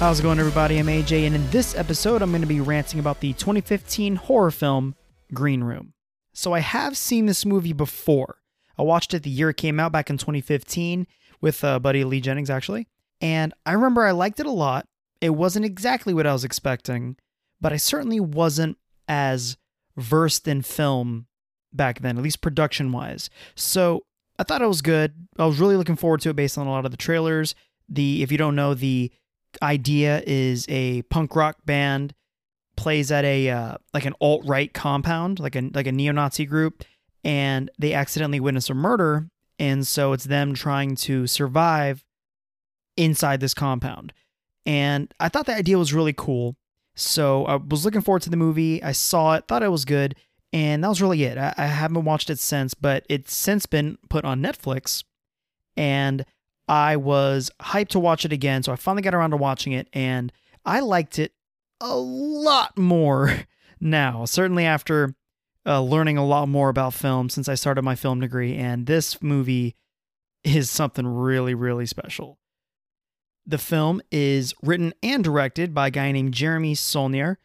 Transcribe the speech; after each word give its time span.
How's 0.00 0.18
it 0.18 0.22
going, 0.22 0.38
everybody? 0.38 0.78
I'm 0.78 0.86
AJ, 0.86 1.26
and 1.26 1.34
in 1.34 1.50
this 1.50 1.76
episode, 1.76 2.22
I'm 2.22 2.30
going 2.30 2.40
to 2.40 2.46
be 2.46 2.62
ranting 2.62 3.00
about 3.00 3.20
the 3.20 3.34
2015 3.34 4.16
horror 4.16 4.50
film 4.50 4.94
Green 5.34 5.62
Room. 5.62 5.92
So, 6.32 6.54
I 6.54 6.60
have 6.60 6.96
seen 6.96 7.26
this 7.26 7.44
movie 7.44 7.74
before. 7.74 8.38
I 8.78 8.82
watched 8.82 9.12
it 9.12 9.24
the 9.24 9.28
year 9.30 9.50
it 9.50 9.58
came 9.58 9.78
out 9.78 9.92
back 9.92 10.08
in 10.08 10.16
2015 10.16 11.06
with 11.42 11.62
uh, 11.62 11.78
buddy 11.80 12.02
Lee 12.02 12.22
Jennings, 12.22 12.48
actually. 12.48 12.88
And 13.20 13.52
I 13.66 13.72
remember 13.72 14.06
I 14.06 14.12
liked 14.12 14.40
it 14.40 14.46
a 14.46 14.50
lot. 14.50 14.86
It 15.20 15.34
wasn't 15.34 15.66
exactly 15.66 16.14
what 16.14 16.26
I 16.26 16.32
was 16.32 16.44
expecting, 16.44 17.18
but 17.60 17.74
I 17.74 17.76
certainly 17.76 18.20
wasn't 18.20 18.78
as 19.06 19.58
versed 19.98 20.48
in 20.48 20.62
film 20.62 21.26
back 21.74 22.00
then, 22.00 22.16
at 22.16 22.24
least 22.24 22.40
production 22.40 22.90
wise. 22.90 23.28
So, 23.54 24.06
I 24.38 24.44
thought 24.44 24.62
it 24.62 24.66
was 24.66 24.80
good. 24.80 25.12
I 25.38 25.44
was 25.44 25.60
really 25.60 25.76
looking 25.76 25.96
forward 25.96 26.22
to 26.22 26.30
it 26.30 26.36
based 26.36 26.56
on 26.56 26.66
a 26.66 26.70
lot 26.70 26.86
of 26.86 26.90
the 26.90 26.96
trailers. 26.96 27.54
The 27.86 28.22
if 28.22 28.32
you 28.32 28.38
don't 28.38 28.56
know 28.56 28.72
the 28.72 29.12
idea 29.62 30.22
is 30.26 30.66
a 30.68 31.02
punk 31.02 31.34
rock 31.36 31.56
band 31.64 32.14
plays 32.76 33.12
at 33.12 33.24
a 33.24 33.50
uh, 33.50 33.76
like 33.92 34.06
an 34.06 34.14
alt 34.20 34.42
right 34.46 34.72
compound, 34.72 35.38
like 35.38 35.54
a 35.54 35.70
like 35.74 35.86
a 35.86 35.92
neo 35.92 36.12
Nazi 36.12 36.46
group, 36.46 36.82
and 37.22 37.70
they 37.78 37.92
accidentally 37.92 38.40
witness 38.40 38.70
a 38.70 38.74
murder, 38.74 39.28
and 39.58 39.86
so 39.86 40.12
it's 40.12 40.24
them 40.24 40.54
trying 40.54 40.96
to 40.96 41.26
survive 41.26 42.04
inside 42.96 43.40
this 43.40 43.54
compound. 43.54 44.12
And 44.66 45.12
I 45.20 45.28
thought 45.28 45.46
the 45.46 45.54
idea 45.54 45.78
was 45.78 45.92
really 45.92 46.14
cool, 46.14 46.56
so 46.94 47.44
I 47.44 47.56
was 47.56 47.84
looking 47.84 48.00
forward 48.00 48.22
to 48.22 48.30
the 48.30 48.36
movie. 48.36 48.82
I 48.82 48.92
saw 48.92 49.34
it, 49.34 49.44
thought 49.46 49.62
it 49.62 49.68
was 49.70 49.84
good, 49.84 50.14
and 50.52 50.82
that 50.82 50.88
was 50.88 51.02
really 51.02 51.22
it. 51.24 51.36
I, 51.36 51.54
I 51.56 51.66
haven't 51.66 52.04
watched 52.04 52.30
it 52.30 52.38
since, 52.38 52.74
but 52.74 53.04
it's 53.08 53.34
since 53.34 53.66
been 53.66 53.98
put 54.08 54.24
on 54.24 54.42
Netflix, 54.42 55.04
and 55.76 56.24
I 56.70 56.94
was 56.94 57.50
hyped 57.60 57.88
to 57.88 57.98
watch 57.98 58.24
it 58.24 58.32
again, 58.32 58.62
so 58.62 58.72
I 58.72 58.76
finally 58.76 59.02
got 59.02 59.12
around 59.12 59.30
to 59.30 59.36
watching 59.36 59.72
it, 59.72 59.88
and 59.92 60.32
I 60.64 60.78
liked 60.78 61.18
it 61.18 61.32
a 61.80 61.96
lot 61.96 62.78
more 62.78 63.40
now. 63.80 64.24
Certainly 64.24 64.66
after 64.66 65.16
uh, 65.66 65.82
learning 65.82 66.16
a 66.16 66.24
lot 66.24 66.48
more 66.48 66.68
about 66.68 66.94
film 66.94 67.28
since 67.28 67.48
I 67.48 67.56
started 67.56 67.82
my 67.82 67.96
film 67.96 68.20
degree, 68.20 68.54
and 68.54 68.86
this 68.86 69.20
movie 69.20 69.74
is 70.44 70.70
something 70.70 71.08
really, 71.08 71.54
really 71.54 71.86
special. 71.86 72.38
The 73.44 73.58
film 73.58 74.00
is 74.12 74.54
written 74.62 74.94
and 75.02 75.24
directed 75.24 75.74
by 75.74 75.88
a 75.88 75.90
guy 75.90 76.12
named 76.12 76.34
Jeremy 76.34 76.76
Saulnier. 76.76 77.40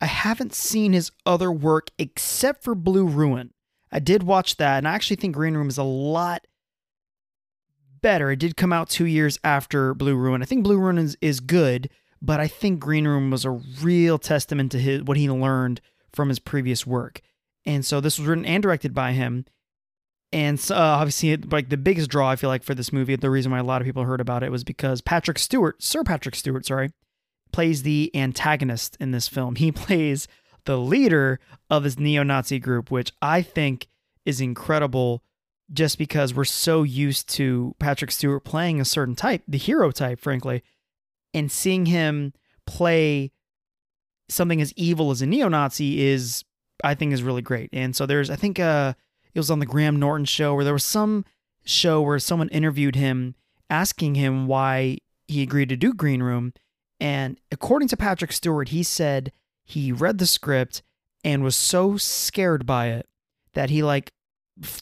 I 0.00 0.06
haven't 0.06 0.54
seen 0.54 0.94
his 0.94 1.12
other 1.26 1.52
work 1.52 1.90
except 1.98 2.64
for 2.64 2.74
Blue 2.74 3.06
Ruin. 3.06 3.52
I 3.92 3.98
did 3.98 4.22
watch 4.22 4.56
that, 4.56 4.78
and 4.78 4.88
I 4.88 4.94
actually 4.94 5.16
think 5.16 5.34
Green 5.34 5.54
Room 5.54 5.68
is 5.68 5.76
a 5.76 5.82
lot 5.82 6.46
better. 8.00 8.30
It 8.30 8.38
did 8.38 8.56
come 8.56 8.72
out 8.72 8.88
two 8.88 9.06
years 9.06 9.38
after 9.44 9.94
Blue 9.94 10.16
Ruin. 10.16 10.42
I 10.42 10.46
think 10.46 10.64
Blue 10.64 10.78
Ruin 10.78 10.98
is, 10.98 11.16
is 11.20 11.40
good, 11.40 11.90
but 12.20 12.40
I 12.40 12.48
think 12.48 12.80
Green 12.80 13.06
Room 13.06 13.30
was 13.30 13.44
a 13.44 13.50
real 13.50 14.18
testament 14.18 14.72
to 14.72 14.78
his 14.78 15.02
what 15.02 15.16
he 15.16 15.30
learned 15.30 15.80
from 16.12 16.28
his 16.28 16.38
previous 16.38 16.86
work. 16.86 17.20
And 17.64 17.84
so 17.84 18.00
this 18.00 18.18
was 18.18 18.26
written 18.28 18.46
and 18.46 18.62
directed 18.62 18.94
by 18.94 19.12
him. 19.12 19.44
And 20.32 20.58
so, 20.58 20.74
uh, 20.74 20.78
obviously, 20.78 21.36
like 21.36 21.68
the 21.68 21.76
biggest 21.76 22.10
draw 22.10 22.30
I 22.30 22.36
feel 22.36 22.50
like 22.50 22.62
for 22.62 22.74
this 22.74 22.92
movie, 22.92 23.16
the 23.16 23.30
reason 23.30 23.52
why 23.52 23.58
a 23.58 23.64
lot 23.64 23.80
of 23.80 23.86
people 23.86 24.04
heard 24.04 24.20
about 24.20 24.42
it 24.42 24.50
was 24.50 24.64
because 24.64 25.00
Patrick 25.00 25.38
Stewart, 25.38 25.82
Sir 25.82 26.02
Patrick 26.02 26.34
Stewart, 26.34 26.66
sorry, 26.66 26.90
plays 27.52 27.82
the 27.82 28.10
antagonist 28.14 28.96
in 29.00 29.12
this 29.12 29.28
film. 29.28 29.56
He 29.56 29.72
plays 29.72 30.26
the 30.64 30.78
leader 30.78 31.38
of 31.70 31.84
this 31.84 31.98
neo-Nazi 31.98 32.58
group, 32.58 32.90
which 32.90 33.12
I 33.22 33.42
think 33.42 33.86
is 34.24 34.40
incredible 34.40 35.22
just 35.72 35.98
because 35.98 36.34
we're 36.34 36.44
so 36.44 36.82
used 36.82 37.28
to 37.30 37.74
Patrick 37.78 38.10
Stewart 38.10 38.44
playing 38.44 38.80
a 38.80 38.84
certain 38.84 39.14
type, 39.14 39.42
the 39.48 39.58
hero 39.58 39.90
type, 39.90 40.20
frankly, 40.20 40.62
and 41.34 41.50
seeing 41.50 41.86
him 41.86 42.32
play 42.66 43.32
something 44.28 44.60
as 44.60 44.72
evil 44.76 45.10
as 45.10 45.22
a 45.22 45.26
neo-Nazi 45.26 46.06
is, 46.06 46.44
I 46.82 46.94
think, 46.94 47.12
is 47.12 47.22
really 47.22 47.42
great. 47.42 47.70
And 47.72 47.94
so 47.94 48.06
there's, 48.06 48.30
I 48.30 48.36
think, 48.36 48.58
uh, 48.58 48.94
it 49.34 49.38
was 49.38 49.50
on 49.50 49.58
the 49.58 49.66
Graham 49.66 49.98
Norton 49.98 50.24
show 50.24 50.54
where 50.54 50.64
there 50.64 50.72
was 50.72 50.84
some 50.84 51.24
show 51.64 52.00
where 52.00 52.18
someone 52.18 52.48
interviewed 52.48 52.94
him 52.94 53.34
asking 53.68 54.14
him 54.14 54.46
why 54.46 54.98
he 55.26 55.42
agreed 55.42 55.68
to 55.68 55.76
do 55.76 55.92
Green 55.92 56.22
Room, 56.22 56.52
and 57.00 57.38
according 57.50 57.88
to 57.88 57.96
Patrick 57.96 58.32
Stewart, 58.32 58.68
he 58.68 58.82
said 58.82 59.32
he 59.64 59.92
read 59.92 60.18
the 60.18 60.26
script 60.26 60.82
and 61.24 61.42
was 61.42 61.56
so 61.56 61.96
scared 61.96 62.64
by 62.64 62.88
it 62.88 63.08
that 63.54 63.70
he 63.70 63.82
like 63.82 64.12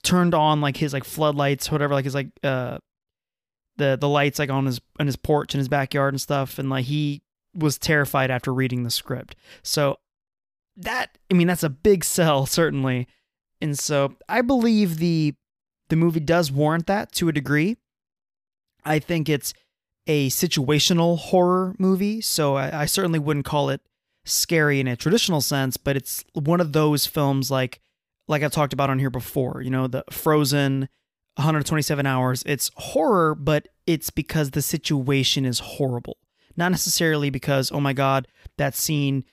turned 0.03 0.35
on 0.35 0.61
like 0.61 0.77
his 0.77 0.93
like 0.93 1.05
floodlights, 1.05 1.71
whatever, 1.71 1.95
like 1.95 2.05
his 2.05 2.15
like 2.15 2.29
uh 2.43 2.79
the 3.77 3.97
the 4.01 4.09
lights 4.09 4.39
like 4.39 4.51
on 4.51 4.67
his 4.67 4.81
on 5.01 5.07
his 5.07 5.17
porch 5.17 5.55
in 5.55 5.59
his 5.59 5.69
backyard 5.69 6.15
and 6.15 6.21
stuff, 6.21 6.59
and 6.59 6.71
like 6.71 6.85
he 6.85 7.23
was 7.55 7.79
terrified 7.79 8.31
after 8.31 8.53
reading 8.53 8.83
the 8.83 8.91
script. 8.91 9.37
So 9.63 9.99
that 10.77 11.19
I 11.31 11.35
mean 11.35 11.47
that's 11.47 11.63
a 11.63 11.71
big 11.71 12.05
sell 12.05 12.47
certainly, 12.47 13.09
and 13.61 13.79
so 13.79 14.17
I 14.29 14.43
believe 14.43 14.99
the 14.99 15.35
the 15.89 15.97
movie 15.97 16.21
does 16.21 16.51
warrant 16.51 16.87
that 16.87 17.13
to 17.13 17.29
a 17.29 17.33
degree. 17.33 17.77
I 18.85 18.99
think 18.99 19.29
it's 19.29 19.55
a 20.07 20.29
situational 20.29 21.19
horror 21.19 21.75
movie, 21.79 22.21
so 22.21 22.57
I, 22.57 22.83
I 22.83 22.87
certainly 22.87 23.19
wouldn't 23.19 23.47
call 23.47 23.71
it 23.71 23.81
scary 24.25 24.81
in 24.81 24.89
a 24.89 24.97
traditional 24.97 25.41
sense, 25.41 25.77
but 25.77 25.97
it's 25.97 26.25
one 26.35 26.61
of 26.61 26.73
those 26.73 27.07
films 27.07 27.51
like 27.51 27.81
like 28.29 28.43
I've 28.43 28.53
talked 28.53 28.73
about 28.73 28.91
on 28.91 28.99
here 28.99 29.11
before, 29.11 29.61
you 29.63 29.71
know, 29.71 29.87
the 29.87 30.05
Frozen 30.11 30.89
127 31.37 32.07
hours. 32.07 32.43
It's 32.47 32.71
horror, 32.77 33.35
but 33.35 33.69
it's 33.87 34.11
because 34.11 34.51
the 34.53 34.63
situation 34.63 35.45
is 35.45 35.59
horrible. 35.59 36.19
Not 36.57 36.71
necessarily 36.71 37.31
because, 37.31 37.73
oh 37.73 37.81
my 37.81 37.93
God, 37.93 38.29
that 38.59 38.75
scene 38.75 39.25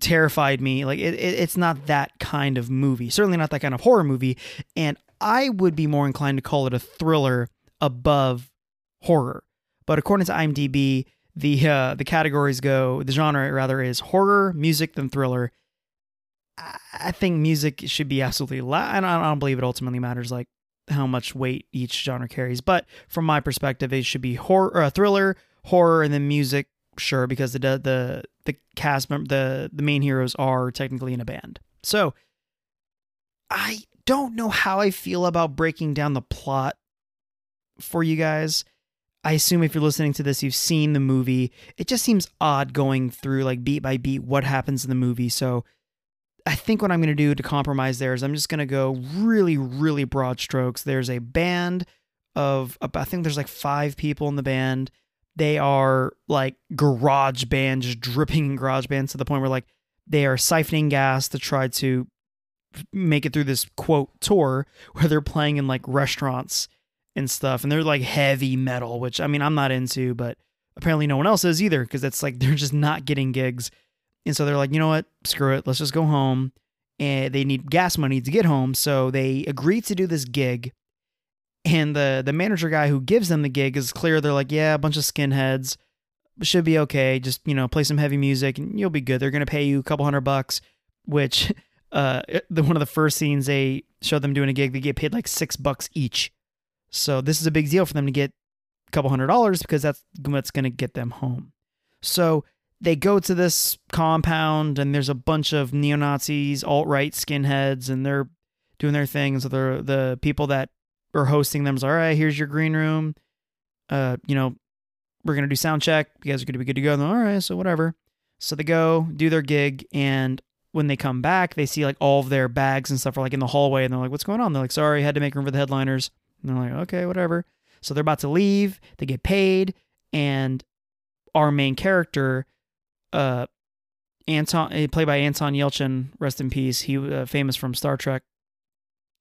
terrified 0.00 0.60
me. 0.60 0.84
Like, 0.84 1.00
it, 1.00 1.14
it, 1.14 1.40
it's 1.40 1.56
not 1.56 1.86
that 1.86 2.12
kind 2.20 2.56
of 2.56 2.70
movie. 2.70 3.10
Certainly 3.10 3.38
not 3.38 3.50
that 3.50 3.60
kind 3.60 3.74
of 3.74 3.80
horror 3.80 4.04
movie. 4.04 4.38
And 4.76 4.96
I 5.20 5.48
would 5.48 5.74
be 5.74 5.86
more 5.86 6.06
inclined 6.06 6.38
to 6.38 6.42
call 6.42 6.66
it 6.66 6.74
a 6.74 6.78
thriller 6.78 7.48
above 7.80 8.50
horror. 9.02 9.44
But 9.86 9.98
according 9.98 10.26
to 10.26 10.32
IMDb, 10.32 11.06
the 11.34 11.66
uh, 11.66 11.94
the 11.94 12.04
categories 12.04 12.60
go, 12.60 13.02
the 13.02 13.12
genre 13.12 13.50
rather 13.52 13.80
is 13.80 14.00
horror, 14.00 14.52
music, 14.54 14.94
then 14.94 15.08
thriller. 15.08 15.50
I 16.92 17.12
think 17.12 17.38
music 17.38 17.82
should 17.86 18.08
be 18.08 18.22
absolutely. 18.22 18.60
I, 18.72 19.00
don't, 19.00 19.38
believe 19.38 19.58
it 19.58 19.64
ultimately 19.64 19.98
matters 19.98 20.30
like 20.30 20.48
how 20.88 21.06
much 21.06 21.34
weight 21.34 21.66
each 21.72 22.02
genre 22.02 22.28
carries, 22.28 22.60
but 22.60 22.86
from 23.08 23.24
my 23.24 23.40
perspective, 23.40 23.92
it 23.92 24.04
should 24.04 24.20
be 24.20 24.34
horror, 24.34 24.82
uh, 24.82 24.90
thriller, 24.90 25.36
horror, 25.64 26.02
and 26.02 26.12
then 26.12 26.28
music. 26.28 26.68
Sure, 26.98 27.26
because 27.26 27.54
the 27.54 27.58
the 27.58 28.22
the 28.44 28.56
cast 28.76 29.08
the 29.08 29.70
the 29.72 29.82
main 29.82 30.02
heroes 30.02 30.34
are 30.34 30.70
technically 30.70 31.14
in 31.14 31.20
a 31.20 31.24
band. 31.24 31.58
So 31.82 32.12
I 33.48 33.78
don't 34.04 34.34
know 34.34 34.50
how 34.50 34.80
I 34.80 34.90
feel 34.90 35.24
about 35.24 35.56
breaking 35.56 35.94
down 35.94 36.12
the 36.12 36.22
plot 36.22 36.76
for 37.78 38.02
you 38.02 38.16
guys. 38.16 38.64
I 39.24 39.32
assume 39.32 39.62
if 39.62 39.74
you're 39.74 39.82
listening 39.82 40.12
to 40.14 40.22
this, 40.22 40.42
you've 40.42 40.54
seen 40.54 40.92
the 40.92 41.00
movie. 41.00 41.52
It 41.76 41.86
just 41.86 42.04
seems 42.04 42.28
odd 42.40 42.72
going 42.72 43.08
through 43.10 43.44
like 43.44 43.62
beat 43.62 43.80
by 43.80 43.96
beat 43.96 44.24
what 44.24 44.44
happens 44.44 44.84
in 44.84 44.88
the 44.88 44.96
movie. 44.96 45.28
So 45.28 45.64
I 46.46 46.54
think 46.54 46.82
what 46.82 46.90
I'm 46.90 47.00
going 47.00 47.08
to 47.08 47.14
do 47.14 47.34
to 47.34 47.42
compromise 47.42 47.98
there 47.98 48.14
is 48.14 48.22
I'm 48.22 48.34
just 48.34 48.48
going 48.48 48.58
to 48.58 48.66
go 48.66 48.96
really, 49.14 49.56
really 49.56 50.04
broad 50.04 50.40
strokes. 50.40 50.82
There's 50.82 51.10
a 51.10 51.18
band 51.18 51.86
of, 52.34 52.78
I 52.80 53.04
think 53.04 53.22
there's 53.22 53.36
like 53.36 53.48
five 53.48 53.96
people 53.96 54.28
in 54.28 54.36
the 54.36 54.42
band. 54.42 54.90
They 55.36 55.58
are 55.58 56.12
like 56.28 56.56
garage 56.74 57.44
band, 57.44 57.82
just 57.82 58.00
dripping 58.00 58.46
in 58.46 58.56
garage 58.56 58.86
bands 58.86 59.12
to 59.12 59.18
the 59.18 59.24
point 59.24 59.40
where 59.40 59.50
like 59.50 59.66
they 60.06 60.26
are 60.26 60.36
siphoning 60.36 60.90
gas 60.90 61.28
to 61.28 61.38
try 61.38 61.68
to 61.68 62.06
make 62.92 63.24
it 63.26 63.32
through 63.32 63.44
this 63.44 63.66
quote 63.76 64.10
tour 64.20 64.66
where 64.92 65.08
they're 65.08 65.20
playing 65.20 65.58
in 65.58 65.66
like 65.66 65.82
restaurants 65.86 66.68
and 67.14 67.30
stuff. 67.30 67.62
And 67.62 67.70
they're 67.70 67.84
like 67.84 68.02
heavy 68.02 68.56
metal, 68.56 68.98
which 68.98 69.20
I 69.20 69.26
mean, 69.26 69.42
I'm 69.42 69.54
not 69.54 69.70
into, 69.70 70.14
but 70.14 70.38
apparently 70.76 71.06
no 71.06 71.16
one 71.16 71.26
else 71.26 71.44
is 71.44 71.62
either 71.62 71.82
because 71.82 72.02
it's 72.02 72.22
like 72.22 72.38
they're 72.38 72.54
just 72.54 72.72
not 72.72 73.04
getting 73.04 73.32
gigs 73.32 73.70
and 74.24 74.36
so 74.36 74.44
they're 74.44 74.56
like, 74.56 74.72
you 74.72 74.78
know 74.78 74.88
what? 74.88 75.06
Screw 75.24 75.54
it. 75.56 75.66
Let's 75.66 75.78
just 75.78 75.92
go 75.92 76.04
home. 76.04 76.52
And 76.98 77.34
they 77.34 77.44
need 77.44 77.70
gas 77.70 77.98
money 77.98 78.20
to 78.20 78.30
get 78.30 78.44
home. 78.44 78.74
So 78.74 79.10
they 79.10 79.44
agree 79.46 79.80
to 79.82 79.94
do 79.94 80.06
this 80.06 80.24
gig. 80.24 80.72
And 81.64 81.94
the 81.94 82.22
the 82.24 82.32
manager 82.32 82.68
guy 82.68 82.88
who 82.88 83.00
gives 83.00 83.28
them 83.28 83.42
the 83.42 83.48
gig 83.48 83.76
is 83.76 83.92
clear. 83.92 84.20
They're 84.20 84.32
like, 84.32 84.52
yeah, 84.52 84.74
a 84.74 84.78
bunch 84.78 84.96
of 84.96 85.04
skinheads 85.04 85.76
should 86.42 86.64
be 86.64 86.78
okay. 86.78 87.18
Just 87.18 87.40
you 87.46 87.54
know, 87.54 87.68
play 87.68 87.84
some 87.84 87.98
heavy 87.98 88.16
music 88.16 88.58
and 88.58 88.78
you'll 88.78 88.90
be 88.90 89.00
good. 89.00 89.20
They're 89.20 89.30
gonna 89.30 89.46
pay 89.46 89.64
you 89.64 89.78
a 89.78 89.82
couple 89.82 90.04
hundred 90.04 90.22
bucks. 90.22 90.60
Which, 91.04 91.52
uh, 91.92 92.22
the 92.50 92.62
one 92.62 92.76
of 92.76 92.80
the 92.80 92.86
first 92.86 93.16
scenes 93.16 93.46
they 93.46 93.84
show 94.00 94.18
them 94.18 94.34
doing 94.34 94.48
a 94.48 94.52
gig, 94.52 94.72
they 94.72 94.80
get 94.80 94.96
paid 94.96 95.12
like 95.12 95.28
six 95.28 95.56
bucks 95.56 95.88
each. 95.94 96.32
So 96.90 97.20
this 97.20 97.40
is 97.40 97.46
a 97.46 97.52
big 97.52 97.70
deal 97.70 97.86
for 97.86 97.94
them 97.94 98.06
to 98.06 98.12
get 98.12 98.32
a 98.88 98.90
couple 98.90 99.10
hundred 99.10 99.28
dollars 99.28 99.62
because 99.62 99.82
that's 99.82 100.04
what's 100.24 100.50
gonna 100.50 100.70
get 100.70 100.94
them 100.94 101.10
home. 101.10 101.52
So 102.02 102.44
they 102.82 102.96
go 102.96 103.20
to 103.20 103.34
this 103.34 103.78
compound 103.92 104.78
and 104.78 104.92
there's 104.92 105.08
a 105.08 105.14
bunch 105.14 105.52
of 105.52 105.72
neo 105.72 105.96
Nazis, 105.96 106.64
alt 106.64 106.88
right 106.88 107.12
skinheads, 107.12 107.88
and 107.88 108.04
they're 108.04 108.28
doing 108.78 108.92
their 108.92 109.06
things. 109.06 109.44
So 109.44 109.48
the 109.48 109.82
the 109.82 110.18
people 110.20 110.48
that 110.48 110.70
are 111.14 111.26
hosting 111.26 111.62
them 111.62 111.76
is 111.76 111.84
all 111.84 111.92
right. 111.92 112.16
Here's 112.16 112.36
your 112.36 112.48
green 112.48 112.74
room. 112.74 113.14
Uh, 113.88 114.16
you 114.26 114.34
know, 114.34 114.56
we're 115.24 115.36
gonna 115.36 115.46
do 115.46 115.56
sound 115.56 115.80
check. 115.80 116.08
You 116.24 116.32
guys 116.32 116.42
are 116.42 116.46
gonna 116.46 116.58
be 116.58 116.64
good 116.64 116.74
to 116.74 116.82
go. 116.82 116.96
Like, 116.96 117.08
All 117.08 117.16
right, 117.16 117.42
so 117.42 117.56
whatever. 117.56 117.94
So 118.40 118.56
they 118.56 118.64
go 118.64 119.06
do 119.14 119.30
their 119.30 119.42
gig, 119.42 119.86
and 119.92 120.42
when 120.72 120.88
they 120.88 120.96
come 120.96 121.22
back, 121.22 121.54
they 121.54 121.66
see 121.66 121.84
like 121.84 121.96
all 122.00 122.18
of 122.18 122.30
their 122.30 122.48
bags 122.48 122.90
and 122.90 122.98
stuff 122.98 123.16
are 123.16 123.20
like 123.20 123.34
in 123.34 123.40
the 123.40 123.46
hallway, 123.46 123.84
and 123.84 123.92
they're 123.92 124.00
like, 124.00 124.10
"What's 124.10 124.24
going 124.24 124.40
on?" 124.40 124.52
They're 124.52 124.62
like, 124.62 124.72
"Sorry, 124.72 125.02
had 125.02 125.14
to 125.14 125.20
make 125.20 125.36
room 125.36 125.44
for 125.44 125.52
the 125.52 125.58
headliners." 125.58 126.10
And 126.42 126.50
they're 126.50 126.64
like, 126.64 126.82
"Okay, 126.82 127.06
whatever." 127.06 127.44
So 127.80 127.94
they're 127.94 128.00
about 128.00 128.18
to 128.20 128.28
leave. 128.28 128.80
They 128.98 129.06
get 129.06 129.22
paid, 129.22 129.74
and 130.12 130.64
our 131.34 131.52
main 131.52 131.76
character, 131.76 132.46
uh, 133.12 133.46
Anton, 134.28 134.72
eh, 134.72 134.86
played 134.90 135.06
by 135.06 135.16
Anton 135.16 135.54
Yelchin, 135.54 136.08
rest 136.18 136.40
in 136.40 136.50
peace. 136.50 136.82
He 136.82 136.96
uh, 136.96 137.26
famous 137.26 137.56
from 137.56 137.74
Star 137.74 137.96
Trek. 137.96 138.22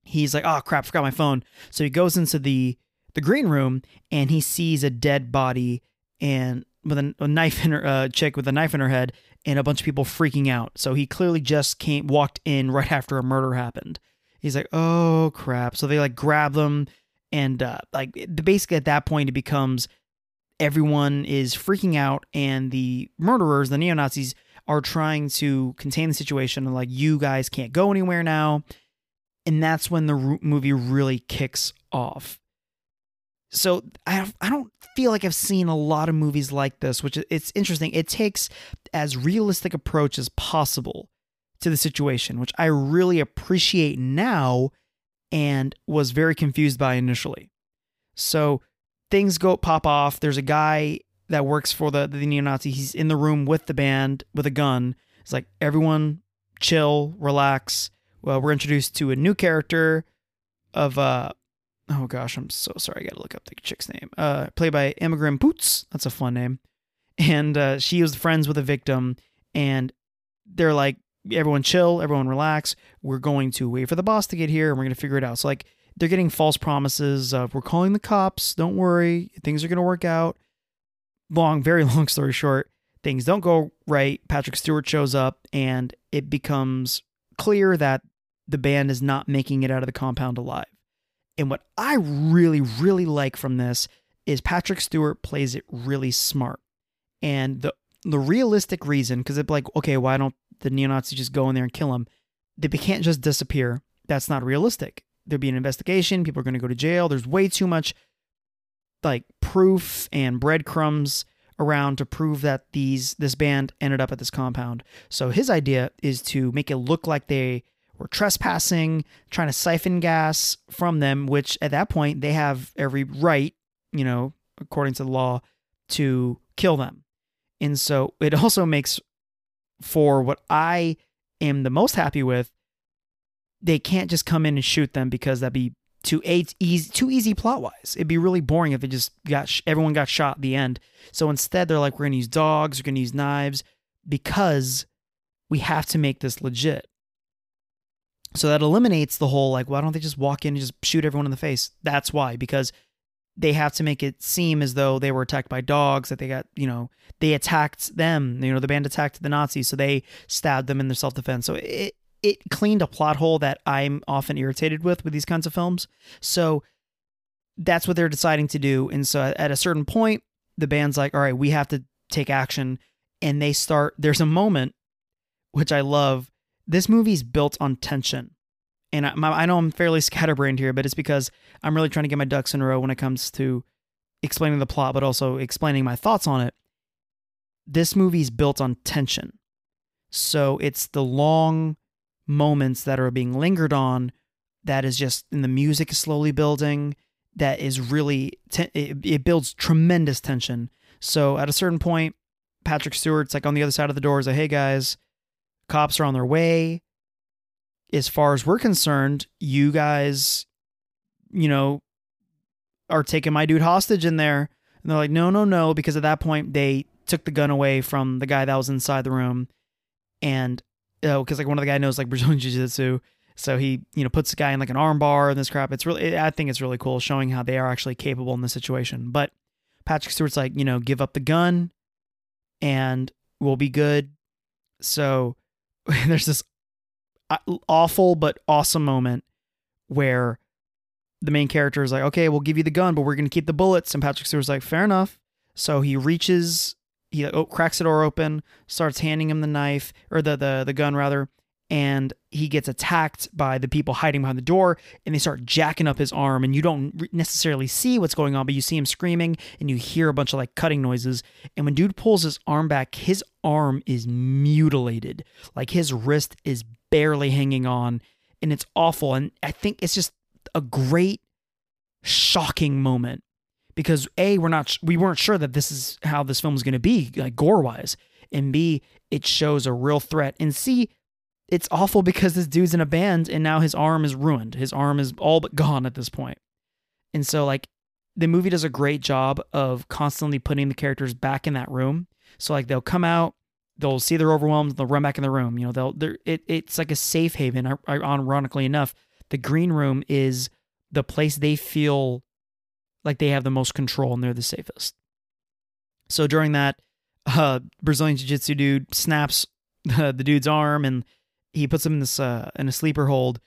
He's 0.03 0.33
like, 0.33 0.45
"Oh 0.45 0.61
crap, 0.61 0.85
forgot 0.85 1.03
my 1.03 1.11
phone." 1.11 1.43
So 1.69 1.83
he 1.83 1.89
goes 1.89 2.17
into 2.17 2.39
the 2.39 2.77
the 3.13 3.21
green 3.21 3.47
room 3.47 3.81
and 4.09 4.31
he 4.31 4.39
sees 4.39 4.83
a 4.83 4.89
dead 4.89 5.31
body 5.31 5.81
and 6.19 6.65
with 6.83 6.97
a, 6.97 7.13
a 7.19 7.27
knife 7.27 7.63
in 7.65 7.71
her 7.71 7.85
uh, 7.85 8.07
chick 8.09 8.35
with 8.35 8.47
a 8.47 8.51
knife 8.51 8.73
in 8.73 8.79
her 8.79 8.89
head 8.89 9.13
and 9.45 9.59
a 9.59 9.63
bunch 9.63 9.81
of 9.81 9.85
people 9.85 10.05
freaking 10.05 10.47
out. 10.47 10.71
So 10.75 10.93
he 10.93 11.05
clearly 11.05 11.41
just 11.41 11.79
came 11.79 12.07
walked 12.07 12.39
in 12.45 12.71
right 12.71 12.91
after 12.91 13.17
a 13.17 13.23
murder 13.23 13.53
happened. 13.53 13.99
He's 14.39 14.55
like, 14.55 14.67
"Oh 14.73 15.31
crap!" 15.33 15.75
So 15.77 15.87
they 15.87 15.99
like 15.99 16.15
grab 16.15 16.53
them 16.53 16.87
and 17.31 17.61
uh, 17.61 17.79
like 17.93 18.13
basically 18.43 18.77
at 18.77 18.85
that 18.85 19.05
point 19.05 19.29
it 19.29 19.33
becomes 19.33 19.87
everyone 20.61 21.25
is 21.25 21.55
freaking 21.55 21.97
out 21.97 22.25
and 22.33 22.71
the 22.71 23.09
murderers, 23.17 23.69
the 23.69 23.77
neo 23.77 23.93
Nazis, 23.93 24.35
are 24.67 24.79
trying 24.79 25.27
to 25.27 25.73
contain 25.73 26.09
the 26.09 26.13
situation 26.13 26.65
and 26.65 26.73
like 26.73 26.89
you 26.89 27.17
guys 27.17 27.49
can't 27.49 27.73
go 27.73 27.91
anywhere 27.91 28.23
now. 28.23 28.63
And 29.45 29.61
that's 29.61 29.91
when 29.91 30.05
the 30.05 30.37
movie 30.41 30.71
really 30.71 31.19
kicks 31.19 31.73
off 31.91 32.39
so 33.51 33.83
I 34.07 34.31
I 34.39 34.49
don't 34.49 34.71
feel 34.95 35.11
like 35.11 35.25
I've 35.25 35.35
seen 35.35 35.67
a 35.67 35.75
lot 35.75 36.09
of 36.09 36.15
movies 36.15 36.51
like 36.51 36.79
this, 36.79 37.03
which 37.03 37.17
it's 37.29 37.51
interesting. 37.53 37.91
It 37.91 38.07
takes 38.07 38.49
as 38.93 39.17
realistic 39.17 39.73
approach 39.73 40.17
as 40.17 40.29
possible 40.29 41.09
to 41.59 41.69
the 41.69 41.77
situation, 41.77 42.39
which 42.39 42.53
I 42.57 42.65
really 42.65 43.19
appreciate 43.19 43.99
now 43.99 44.71
and 45.31 45.75
was 45.85 46.11
very 46.11 46.33
confused 46.33 46.79
by 46.79 46.95
initially. 46.95 47.51
So 48.15 48.61
things 49.11 49.37
go 49.37 49.57
pop 49.57 49.85
off. 49.85 50.19
There's 50.19 50.37
a 50.37 50.41
guy 50.41 51.01
that 51.29 51.45
works 51.45 51.71
for 51.71 51.91
the 51.91 52.07
the 52.07 52.25
neo-Nazi. 52.25 52.71
He's 52.71 52.95
in 52.95 53.07
the 53.07 53.15
room 53.15 53.45
with 53.45 53.67
the 53.67 53.73
band 53.73 54.23
with 54.33 54.45
a 54.45 54.51
gun. 54.51 54.95
It's 55.19 55.33
like 55.33 55.45
everyone 55.59 56.21
chill, 56.59 57.13
relax. 57.19 57.91
Well, 58.21 58.41
we're 58.41 58.51
introduced 58.51 58.95
to 58.95 59.11
a 59.11 59.15
new 59.15 59.35
character 59.35 60.05
of 60.73 60.97
uh 60.97 61.31
oh 61.89 62.07
gosh, 62.07 62.37
I'm 62.37 62.49
so 62.49 62.71
sorry. 62.77 63.01
I 63.01 63.03
got 63.03 63.15
to 63.15 63.21
look 63.21 63.35
up 63.35 63.45
the 63.45 63.55
chick's 63.61 63.89
name. 63.89 64.09
Uh, 64.17 64.47
played 64.55 64.71
by 64.71 64.91
Imogen 64.91 65.37
Poots. 65.37 65.85
That's 65.91 66.05
a 66.05 66.09
fun 66.09 66.33
name. 66.33 66.59
And 67.17 67.57
uh, 67.57 67.79
she 67.79 68.01
was 68.01 68.15
friends 68.15 68.47
with 68.47 68.57
a 68.57 68.61
victim, 68.61 69.17
and 69.53 69.91
they're 70.45 70.73
like, 70.73 70.97
everyone 71.31 71.63
chill, 71.63 72.01
everyone 72.01 72.29
relax. 72.29 72.75
We're 73.03 73.19
going 73.19 73.51
to 73.51 73.69
wait 73.69 73.89
for 73.89 73.95
the 73.95 74.03
boss 74.03 74.25
to 74.27 74.37
get 74.37 74.49
here, 74.49 74.69
and 74.69 74.77
we're 74.77 74.85
going 74.85 74.95
to 74.95 74.99
figure 75.01 75.17
it 75.17 75.23
out. 75.23 75.39
So 75.39 75.49
like, 75.49 75.65
they're 75.97 76.09
getting 76.09 76.29
false 76.29 76.57
promises 76.57 77.33
of 77.33 77.53
we're 77.53 77.61
calling 77.61 77.93
the 77.93 77.99
cops. 77.99 78.55
Don't 78.55 78.75
worry, 78.75 79.31
things 79.43 79.63
are 79.63 79.67
going 79.67 79.77
to 79.77 79.83
work 79.83 80.05
out. 80.05 80.37
Long, 81.29 81.61
very 81.61 81.83
long 81.85 82.07
story 82.07 82.33
short, 82.33 82.71
things 83.03 83.25
don't 83.25 83.41
go 83.41 83.71
right. 83.87 84.21
Patrick 84.27 84.55
Stewart 84.55 84.87
shows 84.87 85.15
up, 85.15 85.47
and 85.53 85.93
it 86.11 86.29
becomes 86.29 87.03
clear 87.37 87.77
that 87.77 88.01
the 88.47 88.57
band 88.57 88.91
is 88.91 89.01
not 89.01 89.27
making 89.27 89.63
it 89.63 89.71
out 89.71 89.83
of 89.83 89.87
the 89.87 89.91
compound 89.91 90.37
alive. 90.37 90.65
And 91.37 91.49
what 91.49 91.65
I 91.77 91.95
really, 91.95 92.61
really 92.61 93.05
like 93.05 93.37
from 93.37 93.57
this 93.57 93.87
is 94.25 94.41
Patrick 94.41 94.81
Stewart 94.81 95.21
plays 95.23 95.55
it 95.55 95.63
really 95.71 96.11
smart. 96.11 96.59
And 97.21 97.61
the 97.61 97.73
the 98.03 98.19
realistic 98.19 98.87
reason, 98.87 99.19
because 99.19 99.37
it's 99.37 99.49
like, 99.49 99.67
okay, 99.75 99.95
why 99.95 100.17
don't 100.17 100.33
the 100.59 100.71
neo 100.71 100.87
Nazis 100.89 101.19
just 101.19 101.33
go 101.33 101.49
in 101.49 101.55
there 101.55 101.63
and 101.63 101.73
kill 101.73 101.93
him? 101.93 102.07
They 102.57 102.67
can't 102.69 103.03
just 103.03 103.21
disappear. 103.21 103.81
That's 104.07 104.29
not 104.29 104.43
realistic. 104.43 105.03
There'll 105.31 105.39
be 105.39 105.47
an 105.47 105.55
investigation. 105.55 106.25
People 106.25 106.41
are 106.41 106.43
going 106.43 106.55
to 106.55 106.59
go 106.59 106.67
to 106.67 106.75
jail. 106.75 107.07
There's 107.07 107.25
way 107.25 107.47
too 107.47 107.65
much 107.65 107.95
like 109.01 109.23
proof 109.39 110.09
and 110.11 110.41
breadcrumbs 110.41 111.23
around 111.57 111.97
to 111.99 112.05
prove 112.05 112.41
that 112.41 112.65
these 112.73 113.13
this 113.13 113.33
band 113.35 113.71
ended 113.79 114.01
up 114.01 114.11
at 114.11 114.19
this 114.19 114.29
compound. 114.29 114.83
So 115.07 115.29
his 115.29 115.49
idea 115.49 115.91
is 116.03 116.21
to 116.23 116.51
make 116.51 116.69
it 116.69 116.75
look 116.75 117.07
like 117.07 117.27
they 117.27 117.63
were 117.97 118.09
trespassing, 118.09 119.05
trying 119.29 119.47
to 119.47 119.53
siphon 119.53 120.01
gas 120.01 120.57
from 120.69 120.99
them, 120.99 121.27
which 121.27 121.57
at 121.61 121.71
that 121.71 121.87
point 121.87 122.19
they 122.19 122.33
have 122.33 122.73
every 122.75 123.05
right, 123.05 123.53
you 123.93 124.03
know, 124.03 124.33
according 124.59 124.95
to 124.95 125.05
the 125.05 125.11
law, 125.11 125.39
to 125.89 126.39
kill 126.57 126.75
them. 126.75 127.05
And 127.61 127.79
so 127.79 128.15
it 128.19 128.33
also 128.33 128.65
makes 128.65 128.99
for 129.81 130.21
what 130.21 130.41
I 130.49 130.97
am 131.39 131.63
the 131.63 131.69
most 131.69 131.95
happy 131.95 132.21
with, 132.21 132.51
they 133.61 133.79
can't 133.79 134.09
just 134.09 134.25
come 134.25 134.45
in 134.45 134.55
and 134.55 134.65
shoot 134.65 134.93
them 134.93 135.09
because 135.09 135.39
that'd 135.39 135.53
be 135.53 135.73
too 136.03 136.21
easy, 136.25 136.89
too 136.89 137.11
easy 137.11 137.33
plot 137.33 137.61
wise. 137.61 137.95
It'd 137.95 138.07
be 138.07 138.17
really 138.17 138.41
boring 138.41 138.71
if 138.71 138.83
it 138.83 138.87
just 138.87 139.11
got 139.27 139.61
everyone 139.67 139.93
got 139.93 140.09
shot 140.09 140.37
at 140.37 140.41
the 140.41 140.55
end. 140.55 140.79
So 141.11 141.29
instead, 141.29 141.67
they're 141.67 141.79
like, 141.79 141.99
we're 141.99 142.05
gonna 142.05 142.15
use 142.15 142.27
dogs, 142.27 142.79
we're 142.79 142.85
gonna 142.85 142.99
use 142.99 143.13
knives 143.13 143.63
because 144.07 144.85
we 145.49 145.59
have 145.59 145.85
to 145.87 145.97
make 145.97 146.19
this 146.19 146.41
legit. 146.41 146.87
So 148.35 148.47
that 148.47 148.61
eliminates 148.61 149.17
the 149.17 149.27
whole 149.27 149.51
like, 149.51 149.69
why 149.69 149.81
don't 149.81 149.91
they 149.91 149.99
just 149.99 150.17
walk 150.17 150.45
in 150.45 150.55
and 150.55 150.61
just 150.61 150.73
shoot 150.83 151.05
everyone 151.05 151.25
in 151.25 151.31
the 151.31 151.37
face? 151.37 151.71
That's 151.83 152.13
why, 152.13 152.35
because 152.35 152.71
they 153.37 153.53
have 153.53 153.73
to 153.73 153.83
make 153.83 154.01
it 154.03 154.21
seem 154.21 154.61
as 154.61 154.73
though 154.73 154.99
they 154.99 155.11
were 155.11 155.21
attacked 155.21 155.49
by 155.49 155.61
dogs, 155.61 156.09
that 156.09 156.19
they 156.19 156.27
got, 156.27 156.47
you 156.55 156.67
know, 156.67 156.89
they 157.19 157.33
attacked 157.33 157.95
them. 157.95 158.43
You 158.43 158.53
know, 158.53 158.59
the 158.59 158.67
band 158.67 158.85
attacked 158.85 159.21
the 159.21 159.29
Nazis, 159.29 159.67
so 159.67 159.75
they 159.75 160.03
stabbed 160.27 160.67
them 160.67 160.79
in 160.79 160.87
their 160.87 160.95
self 160.95 161.13
defense. 161.13 161.45
So 161.45 161.55
it 161.55 161.95
it 162.23 162.37
cleaned 162.49 162.81
a 162.81 162.87
plot 162.87 163.15
hole 163.17 163.39
that 163.39 163.59
I'm 163.65 164.03
often 164.07 164.37
irritated 164.37 164.83
with 164.83 165.03
with 165.03 165.13
these 165.13 165.25
kinds 165.25 165.47
of 165.47 165.53
films. 165.53 165.87
So 166.19 166.63
that's 167.57 167.87
what 167.87 167.95
they're 167.95 168.09
deciding 168.09 168.47
to 168.49 168.59
do. 168.59 168.89
And 168.89 169.07
so 169.07 169.33
at 169.35 169.51
a 169.51 169.55
certain 169.55 169.85
point, 169.85 170.23
the 170.57 170.67
band's 170.67 170.97
like, 170.97 171.13
all 171.13 171.21
right, 171.21 171.37
we 171.37 171.49
have 171.51 171.67
to 171.69 171.83
take 172.11 172.29
action. 172.29 172.79
And 173.21 173.41
they 173.41 173.53
start, 173.53 173.95
there's 173.97 174.21
a 174.21 174.25
moment, 174.25 174.73
which 175.51 175.71
I 175.71 175.81
love, 175.81 176.31
this 176.67 176.87
movie's 176.87 177.23
built 177.23 177.57
on 177.59 177.75
tension. 177.75 178.31
And 178.93 179.05
I, 179.05 179.13
I 179.15 179.45
know 179.45 179.57
I'm 179.57 179.71
fairly 179.71 180.01
scatterbrained 180.01 180.59
here, 180.59 180.73
but 180.73 180.85
it's 180.85 180.93
because 180.93 181.31
I'm 181.63 181.75
really 181.75 181.89
trying 181.89 182.03
to 182.03 182.09
get 182.09 182.17
my 182.17 182.25
ducks 182.25 182.53
in 182.53 182.61
a 182.61 182.65
row 182.65 182.79
when 182.79 182.91
it 182.91 182.97
comes 182.97 183.31
to 183.31 183.63
explaining 184.23 184.59
the 184.59 184.65
plot, 184.65 184.93
but 184.93 185.03
also 185.03 185.37
explaining 185.37 185.83
my 185.83 185.95
thoughts 185.95 186.27
on 186.27 186.41
it. 186.41 186.53
This 187.65 187.95
movie's 187.95 188.29
built 188.29 188.59
on 188.59 188.75
tension. 188.83 189.37
So 190.09 190.57
it's 190.57 190.87
the 190.87 191.03
long 191.03 191.77
moments 192.31 192.83
that 192.83 192.99
are 192.99 193.11
being 193.11 193.33
lingered 193.33 193.73
on 193.73 194.11
that 194.63 194.85
is 194.85 194.97
just, 194.97 195.25
and 195.31 195.43
the 195.43 195.47
music 195.47 195.91
is 195.91 195.97
slowly 195.97 196.31
building, 196.31 196.95
that 197.35 197.59
is 197.59 197.79
really, 197.79 198.33
te- 198.49 198.71
it, 198.73 198.97
it 199.03 199.23
builds 199.23 199.53
tremendous 199.53 200.21
tension. 200.21 200.69
So 200.99 201.37
at 201.37 201.49
a 201.49 201.53
certain 201.53 201.79
point, 201.79 202.15
Patrick 202.63 202.93
Stewart's 202.93 203.33
like 203.33 203.45
on 203.45 203.53
the 203.53 203.63
other 203.63 203.71
side 203.71 203.89
of 203.89 203.95
the 203.95 204.01
door, 204.01 204.19
is 204.19 204.27
like, 204.27 204.35
hey 204.35 204.47
guys, 204.47 204.97
cops 205.67 205.99
are 205.99 206.03
on 206.03 206.13
their 206.13 206.25
way. 206.25 206.81
As 207.91 208.07
far 208.07 208.33
as 208.33 208.45
we're 208.45 208.59
concerned, 208.59 209.27
you 209.39 209.71
guys, 209.71 210.45
you 211.31 211.49
know, 211.49 211.81
are 212.89 213.03
taking 213.03 213.33
my 213.33 213.45
dude 213.45 213.61
hostage 213.61 214.05
in 214.05 214.17
there. 214.17 214.49
And 214.81 214.89
they're 214.89 214.97
like, 214.97 215.11
no, 215.11 215.29
no, 215.29 215.43
no, 215.43 215.73
because 215.73 215.95
at 215.95 216.03
that 216.03 216.19
point 216.19 216.53
they 216.53 216.85
took 217.05 217.25
the 217.25 217.31
gun 217.31 217.49
away 217.49 217.81
from 217.81 218.19
the 218.19 218.25
guy 218.25 218.45
that 218.45 218.55
was 218.55 218.69
inside 218.69 219.03
the 219.03 219.11
room. 219.11 219.47
And, 220.21 220.61
because 221.01 221.37
like 221.37 221.47
one 221.47 221.57
of 221.57 221.61
the 221.61 221.67
guy 221.67 221.77
knows 221.77 221.97
like 221.97 222.09
Brazilian 222.09 222.39
Jiu 222.39 222.51
Jitsu. 222.51 222.99
So 223.35 223.57
he, 223.57 223.81
you 223.95 224.03
know, 224.03 224.09
puts 224.09 224.29
the 224.29 224.35
guy 224.35 224.51
in 224.51 224.59
like 224.59 224.69
an 224.69 224.75
armbar 224.75 225.29
and 225.29 225.39
this 225.39 225.49
crap. 225.49 225.71
It's 225.71 225.85
really, 225.85 226.17
I 226.17 226.29
think 226.29 226.49
it's 226.49 226.61
really 226.61 226.77
cool 226.77 226.99
showing 226.99 227.29
how 227.29 227.43
they 227.43 227.57
are 227.57 227.67
actually 227.67 227.95
capable 227.95 228.33
in 228.33 228.41
this 228.41 228.53
situation. 228.53 229.09
But 229.09 229.31
Patrick 229.85 230.13
Stewart's 230.13 230.37
like, 230.37 230.55
you 230.55 230.65
know, 230.65 230.79
give 230.79 231.01
up 231.01 231.13
the 231.13 231.19
gun 231.19 231.71
and 232.61 233.11
we'll 233.39 233.55
be 233.55 233.69
good. 233.69 234.11
So 234.79 235.35
there's 236.07 236.25
this 236.25 236.43
uh, 237.29 237.37
awful 237.67 238.15
but 238.15 238.39
awesome 238.47 238.85
moment 238.85 239.23
where 239.87 240.39
the 241.21 241.31
main 241.31 241.47
character 241.47 241.83
is 241.83 241.91
like, 241.91 242.03
okay, 242.03 242.29
we'll 242.29 242.39
give 242.39 242.57
you 242.57 242.63
the 242.63 242.71
gun, 242.71 242.95
but 242.95 243.01
we're 243.01 243.15
to 243.15 243.29
keep 243.29 243.45
the 243.45 243.53
bullets. 243.53 243.93
And 243.93 244.01
Patrick 244.01 244.27
Stewart's 244.27 244.49
like, 244.49 244.63
fair 244.63 244.83
enough. 244.83 245.19
So 245.55 245.81
he 245.81 245.95
reaches, 245.95 246.75
he 247.11 247.25
oh, 247.25 247.45
cracks 247.45 247.77
the 247.77 247.83
door 247.83 248.03
open, 248.03 248.41
starts 248.67 248.99
handing 248.99 249.29
him 249.29 249.41
the 249.41 249.47
knife 249.47 249.93
or 250.09 250.21
the, 250.21 250.35
the, 250.35 250.63
the 250.65 250.73
gun 250.73 250.95
rather. 250.95 251.29
And 251.69 252.13
he 252.29 252.49
gets 252.49 252.67
attacked 252.67 253.29
by 253.35 253.57
the 253.57 253.67
people 253.69 253.93
hiding 253.93 254.21
behind 254.21 254.37
the 254.37 254.41
door 254.41 254.77
and 255.05 255.15
they 255.15 255.19
start 255.19 255.45
jacking 255.45 255.87
up 255.87 255.99
his 255.99 256.11
arm. 256.11 256.43
And 256.43 256.53
you 256.53 256.61
don't 256.61 257.13
necessarily 257.13 257.67
see 257.67 257.97
what's 257.97 258.15
going 258.15 258.35
on, 258.35 258.45
but 258.45 258.55
you 258.55 258.59
see 258.59 258.75
him 258.75 258.85
screaming 258.85 259.37
and 259.59 259.69
you 259.69 259.77
hear 259.77 260.09
a 260.09 260.13
bunch 260.13 260.33
of 260.33 260.37
like 260.37 260.55
cutting 260.55 260.81
noises. 260.81 261.23
And 261.55 261.65
when 261.65 261.73
dude 261.73 261.95
pulls 261.95 262.23
his 262.23 262.39
arm 262.45 262.67
back, 262.67 262.95
his 262.95 263.23
arm 263.41 263.83
is 263.85 264.05
mutilated. 264.05 265.23
Like 265.55 265.69
his 265.69 265.93
wrist 265.93 266.35
is 266.43 266.65
barely 266.89 267.29
hanging 267.29 267.65
on 267.65 268.01
and 268.41 268.51
it's 268.51 268.65
awful. 268.75 269.13
And 269.15 269.31
I 269.41 269.51
think 269.51 269.81
it's 269.81 269.95
just 269.95 270.11
a 270.53 270.59
great, 270.59 271.21
shocking 272.03 272.81
moment 272.81 273.23
because 273.75 274.07
a 274.17 274.37
we're 274.37 274.49
not 274.49 274.77
we 274.81 274.97
weren't 274.97 275.19
sure 275.19 275.37
that 275.37 275.53
this 275.53 275.71
is 275.71 275.97
how 276.03 276.23
this 276.23 276.39
film 276.39 276.55
is 276.55 276.63
going 276.63 276.73
to 276.73 276.79
be 276.79 277.11
like 277.15 277.35
gore 277.35 277.61
wise, 277.61 277.97
and 278.31 278.51
b 278.51 278.81
it 279.09 279.25
shows 279.25 279.65
a 279.65 279.73
real 279.73 279.99
threat, 279.99 280.35
and 280.39 280.55
c 280.55 280.89
it's 281.51 281.67
awful 281.69 282.01
because 282.01 282.33
this 282.33 282.47
dude's 282.47 282.73
in 282.73 282.79
a 282.79 282.85
band 282.85 283.29
and 283.29 283.43
now 283.43 283.59
his 283.59 283.75
arm 283.75 284.05
is 284.05 284.15
ruined. 284.15 284.55
His 284.55 284.71
arm 284.71 285.01
is 285.01 285.13
all 285.19 285.41
but 285.41 285.53
gone 285.53 285.85
at 285.85 285.95
this 285.95 286.07
point. 286.07 286.37
And 287.13 287.27
so 287.27 287.45
like 287.45 287.67
the 288.15 288.27
movie 288.27 288.49
does 288.49 288.63
a 288.63 288.69
great 288.69 289.01
job 289.01 289.41
of 289.51 289.87
constantly 289.89 290.39
putting 290.39 290.69
the 290.69 290.75
characters 290.75 291.13
back 291.13 291.45
in 291.47 291.53
that 291.53 291.69
room. 291.69 292.07
So 292.37 292.53
like 292.53 292.67
they'll 292.67 292.79
come 292.79 293.03
out, 293.03 293.35
they'll 293.77 293.99
see 293.99 294.15
they're 294.15 294.31
overwhelmed, 294.31 294.77
they'll 294.77 294.85
run 294.85 295.03
back 295.03 295.17
in 295.17 295.23
the 295.23 295.29
room. 295.29 295.59
You 295.59 295.67
know, 295.67 295.71
they'll 295.73 295.91
they're 295.91 296.17
it, 296.25 296.41
it's 296.47 296.77
like 296.77 296.89
a 296.89 296.95
safe 296.95 297.35
haven. 297.35 297.77
Ironically 297.87 298.65
enough, 298.65 298.95
the 299.29 299.37
green 299.37 299.73
room 299.73 300.03
is 300.07 300.49
the 300.89 301.03
place 301.03 301.35
they 301.35 301.57
feel 301.57 302.23
like 303.03 303.17
they 303.17 303.29
have 303.29 303.43
the 303.43 303.51
most 303.51 303.73
control 303.73 304.13
and 304.13 304.23
they're 304.23 304.33
the 304.33 304.41
safest. 304.41 304.95
So 306.09 306.27
during 306.27 306.51
that, 306.51 306.77
uh, 307.25 307.59
Brazilian 307.81 308.17
Jiu 308.17 308.27
Jitsu 308.27 308.55
dude 308.55 308.93
snaps 308.93 309.45
the, 309.85 310.11
the 310.15 310.23
dude's 310.23 310.47
arm 310.47 310.85
and 310.85 311.05
he 311.53 311.67
puts 311.67 311.85
him 311.85 311.93
in 311.93 311.99
this 311.99 312.19
uh, 312.19 312.49
in 312.55 312.67
a 312.67 312.71
sleeper 312.71 313.07
hold, 313.07 313.39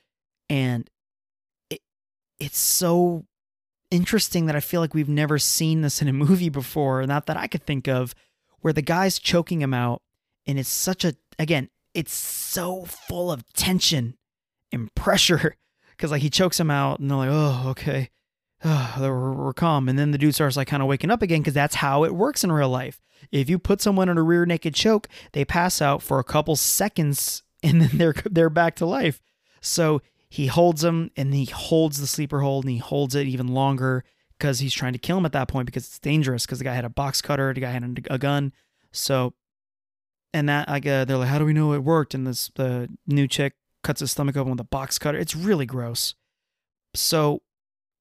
and 0.48 0.88
it 1.70 1.80
it's 2.38 2.58
so 2.58 3.24
interesting 3.90 4.46
that 4.46 4.56
I 4.56 4.60
feel 4.60 4.80
like 4.80 4.94
we've 4.94 5.08
never 5.08 5.38
seen 5.38 5.80
this 5.80 6.02
in 6.02 6.08
a 6.08 6.12
movie 6.24 6.48
before, 6.48 7.06
not 7.06 7.26
that 7.26 7.36
I 7.36 7.46
could 7.46 7.64
think 7.64 7.88
of, 7.88 8.14
where 8.60 8.72
the 8.72 8.82
guy's 8.82 9.18
choking 9.18 9.62
him 9.62 9.74
out, 9.74 10.02
and 10.46 10.58
it's 10.58 10.68
such 10.68 11.04
a 11.04 11.14
again, 11.38 11.70
it's 11.94 12.12
so 12.12 12.84
full 12.84 13.32
of 13.32 13.50
tension 13.54 14.16
and 14.72 14.94
pressure 14.94 15.56
because 15.90 16.10
like 16.10 16.22
he 16.22 16.30
chokes 16.30 16.60
him 16.60 16.70
out, 16.70 17.00
and 17.00 17.10
they're 17.10 17.18
like, 17.18 17.30
oh 17.30 17.70
okay. 17.70 18.10
We're 18.98 19.52
calm. 19.52 19.88
And 19.88 19.98
then 19.98 20.10
the 20.10 20.18
dude 20.18 20.34
starts 20.34 20.56
like 20.56 20.68
kind 20.68 20.82
of 20.82 20.88
waking 20.88 21.10
up 21.10 21.22
again 21.22 21.40
because 21.40 21.54
that's 21.54 21.76
how 21.76 22.04
it 22.04 22.14
works 22.14 22.42
in 22.42 22.50
real 22.50 22.70
life. 22.70 23.00
If 23.30 23.50
you 23.50 23.58
put 23.58 23.80
someone 23.80 24.08
in 24.08 24.18
a 24.18 24.22
rear 24.22 24.46
naked 24.46 24.74
choke, 24.74 25.08
they 25.32 25.44
pass 25.44 25.82
out 25.82 26.02
for 26.02 26.18
a 26.18 26.24
couple 26.24 26.56
seconds 26.56 27.42
and 27.62 27.82
then 27.82 27.90
they're 27.94 28.14
they're 28.30 28.50
back 28.50 28.76
to 28.76 28.86
life. 28.86 29.20
So 29.60 30.02
he 30.28 30.46
holds 30.46 30.82
him 30.82 31.10
and 31.16 31.34
he 31.34 31.44
holds 31.44 32.00
the 32.00 32.06
sleeper 32.06 32.40
hold 32.40 32.64
and 32.64 32.72
he 32.72 32.78
holds 32.78 33.14
it 33.14 33.26
even 33.26 33.48
longer 33.48 34.04
because 34.38 34.58
he's 34.58 34.74
trying 34.74 34.92
to 34.92 34.98
kill 34.98 35.18
him 35.18 35.26
at 35.26 35.32
that 35.32 35.48
point 35.48 35.66
because 35.66 35.86
it's 35.86 35.98
dangerous 35.98 36.44
because 36.44 36.58
the 36.58 36.64
guy 36.64 36.74
had 36.74 36.84
a 36.84 36.90
box 36.90 37.22
cutter, 37.22 37.52
the 37.54 37.60
guy 37.60 37.70
had 37.70 38.06
a 38.10 38.18
gun. 38.18 38.52
So, 38.92 39.34
and 40.32 40.48
that 40.48 40.68
like 40.68 40.86
uh, 40.86 41.04
they're 41.04 41.18
like, 41.18 41.28
how 41.28 41.38
do 41.38 41.44
we 41.44 41.52
know 41.52 41.72
it 41.72 41.84
worked? 41.84 42.14
And 42.14 42.26
this 42.26 42.50
the 42.54 42.88
new 43.06 43.28
chick 43.28 43.54
cuts 43.82 44.00
his 44.00 44.10
stomach 44.10 44.36
open 44.36 44.52
with 44.52 44.60
a 44.60 44.64
box 44.64 44.98
cutter. 44.98 45.18
It's 45.18 45.36
really 45.36 45.66
gross. 45.66 46.14
So 46.94 47.42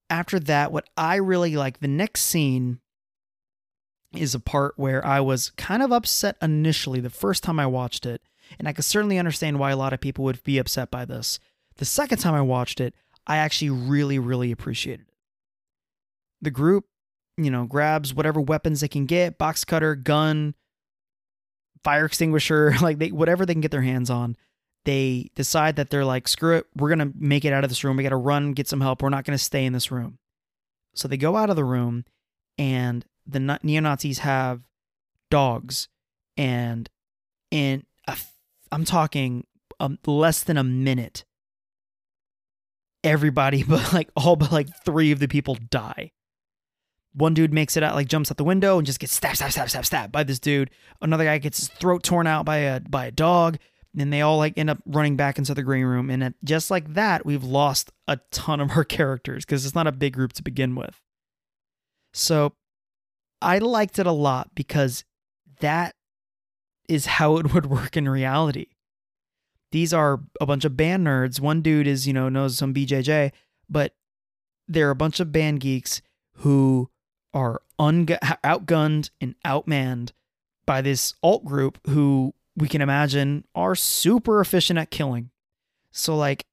after 0.10 0.40
that, 0.40 0.72
what 0.72 0.90
I 0.98 1.16
really 1.16 1.56
like 1.56 1.80
the 1.80 1.88
next 1.88 2.22
scene 2.22 2.80
is 4.16 4.36
a 4.36 4.40
part 4.40 4.74
where 4.78 5.06
I 5.06 5.20
was 5.20 5.52
kind 5.52 5.82
of 5.82 5.92
upset 5.92 6.38
initially 6.42 7.00
the 7.00 7.10
first 7.10 7.44
time 7.44 7.60
I 7.60 7.66
watched 7.66 8.06
it 8.06 8.22
and 8.60 8.68
I 8.68 8.74
could 8.74 8.86
certainly 8.86 9.18
understand 9.18 9.60
why 9.60 9.72
a 9.72 9.78
lot 9.78 9.94
of 9.94 10.02
people 10.02 10.26
would 10.26 10.44
be 10.44 10.58
upset 10.58 10.92
by 10.92 11.06
this. 11.06 11.40
The 11.78 11.86
second 11.86 12.20
time 12.20 12.34
I 12.34 12.42
watched 12.42 12.80
it, 12.80 12.94
I 13.26 13.38
actually 13.38 13.72
really, 13.72 14.20
really 14.20 14.52
appreciated 14.52 15.08
it. 15.08 15.14
The 16.42 16.52
group, 16.52 16.86
you 17.38 17.50
know, 17.50 17.66
grabs 17.66 18.14
whatever 18.14 18.42
weapons 18.42 18.82
they 18.82 18.88
can 18.88 19.06
get 19.06 19.38
box 19.38 19.64
cutter, 19.64 19.96
gun, 19.96 20.56
fire 21.84 22.06
extinguisher, 22.06 22.76
like 22.82 23.00
they, 23.00 23.12
whatever 23.12 23.46
they 23.46 23.54
can 23.54 23.62
get 23.62 23.72
their 23.72 23.82
hands 23.82 24.10
on. 24.10 24.36
They 24.86 25.30
decide 25.36 25.78
that 25.78 25.90
they're 25.90 26.06
like, 26.06 26.28
screw 26.28 26.58
it, 26.58 26.66
we're 26.76 26.94
going 26.94 27.00
to 27.00 27.18
make 27.18 27.46
it 27.46 27.54
out 27.54 27.64
of 27.64 27.70
this 27.70 27.84
room. 27.84 27.96
We 27.96 28.04
got 28.04 28.10
to 28.10 28.18
run, 28.18 28.54
get 28.54 28.68
some 28.68 28.82
help. 28.82 29.02
We're 29.02 29.10
not 29.10 29.24
going 29.24 29.38
to 29.38 29.44
stay 29.44 29.66
in 29.66 29.74
this 29.74 29.92
room. 29.92 30.18
So 30.94 31.08
they 31.08 31.18
go 31.18 31.38
out 31.38 31.50
of 31.50 31.56
the 31.56 31.64
room, 31.64 32.06
and 32.58 33.06
the 33.26 33.60
neo 33.64 33.82
Nazis 33.82 34.20
have 34.20 34.62
dogs, 35.32 35.88
and 36.38 36.90
in 37.50 37.86
I'm 38.74 38.86
talking 38.86 39.46
um, 39.80 40.00
less 40.06 40.42
than 40.42 40.58
a 40.58 40.64
minute. 40.64 41.26
Everybody, 43.04 43.64
but 43.68 43.94
like 43.94 44.10
all 44.16 44.36
but 44.36 44.52
like 44.52 44.68
three 44.84 45.12
of 45.12 45.20
the 45.20 45.28
people 45.28 45.56
die. 45.70 46.12
One 47.16 47.36
dude 47.36 47.54
makes 47.54 47.78
it 47.78 47.84
out, 47.84 47.94
like 47.94 48.08
jumps 48.08 48.32
out 48.32 48.38
the 48.38 48.44
window 48.44 48.80
and 48.80 48.88
just 48.88 49.00
gets 49.00 49.14
stabbed, 49.14 49.36
stabbed, 49.36 49.52
stabbed, 49.52 49.70
stabbed, 49.70 49.86
stabbed 49.86 50.12
by 50.12 50.24
this 50.24 50.40
dude. 50.40 50.72
Another 51.00 51.26
guy 51.26 51.38
gets 51.38 51.60
his 51.60 51.68
throat 51.68 52.02
torn 52.02 52.26
out 52.26 52.44
by 52.44 52.58
a 52.58 52.80
by 52.80 53.06
a 53.06 53.12
dog. 53.12 53.60
And 53.98 54.12
they 54.12 54.22
all 54.22 54.38
like 54.38 54.58
end 54.58 54.70
up 54.70 54.80
running 54.86 55.16
back 55.16 55.38
into 55.38 55.54
the 55.54 55.64
green 55.64 55.86
room. 55.86 56.10
And 56.10 56.34
just 56.44 56.72
like 56.72 56.96
that, 56.96 57.26
we've 57.26 57.44
lost 57.44 57.92
a 58.08 58.18
ton 58.32 58.60
of 58.60 58.72
our 58.72 58.84
characters 58.84 59.46
because 59.46 59.66
it's 59.66 59.76
not 59.76 59.88
a 59.88 59.92
big 59.92 60.14
group 60.14 60.34
to 60.34 60.44
begin 60.44 60.76
with. 60.76 61.00
So 62.14 62.54
I 63.42 63.60
liked 63.60 64.00
it 64.00 64.08
a 64.08 64.12
lot 64.12 64.56
because 64.56 65.04
that 65.60 65.96
is 66.88 67.06
how 67.06 67.38
it 67.38 67.54
would 67.54 67.68
work 67.68 67.96
in 67.98 68.10
reality. 68.10 68.68
These 69.72 69.94
are 69.94 70.22
a 70.40 70.46
bunch 70.46 70.66
of 70.66 70.78
band 70.78 71.06
nerds. 71.06 71.40
One 71.40 71.62
dude 71.62 71.88
is, 71.88 72.06
you 72.08 72.14
know, 72.14 72.30
knows 72.30 72.58
some 72.58 72.74
BJJ, 72.74 73.32
but 73.68 73.96
they're 74.68 74.92
a 74.92 74.96
bunch 74.96 75.20
of 75.20 75.32
band 75.32 75.62
geeks 75.62 76.02
who 76.38 76.90
are 77.34 77.62
un- 77.80 78.06
outgunned 78.06 79.10
and 79.20 79.36
outmanned 79.44 80.12
by 80.66 80.82
this 80.82 81.14
alt 81.24 81.44
group 81.44 81.80
who 81.88 82.34
we 82.56 82.68
can 82.68 82.82
imagine 82.82 83.46
are 83.56 83.76
super 83.76 84.40
efficient 84.42 84.80
at 84.80 84.92
killing. 84.92 85.30
So 85.92 86.16
like 86.16 86.46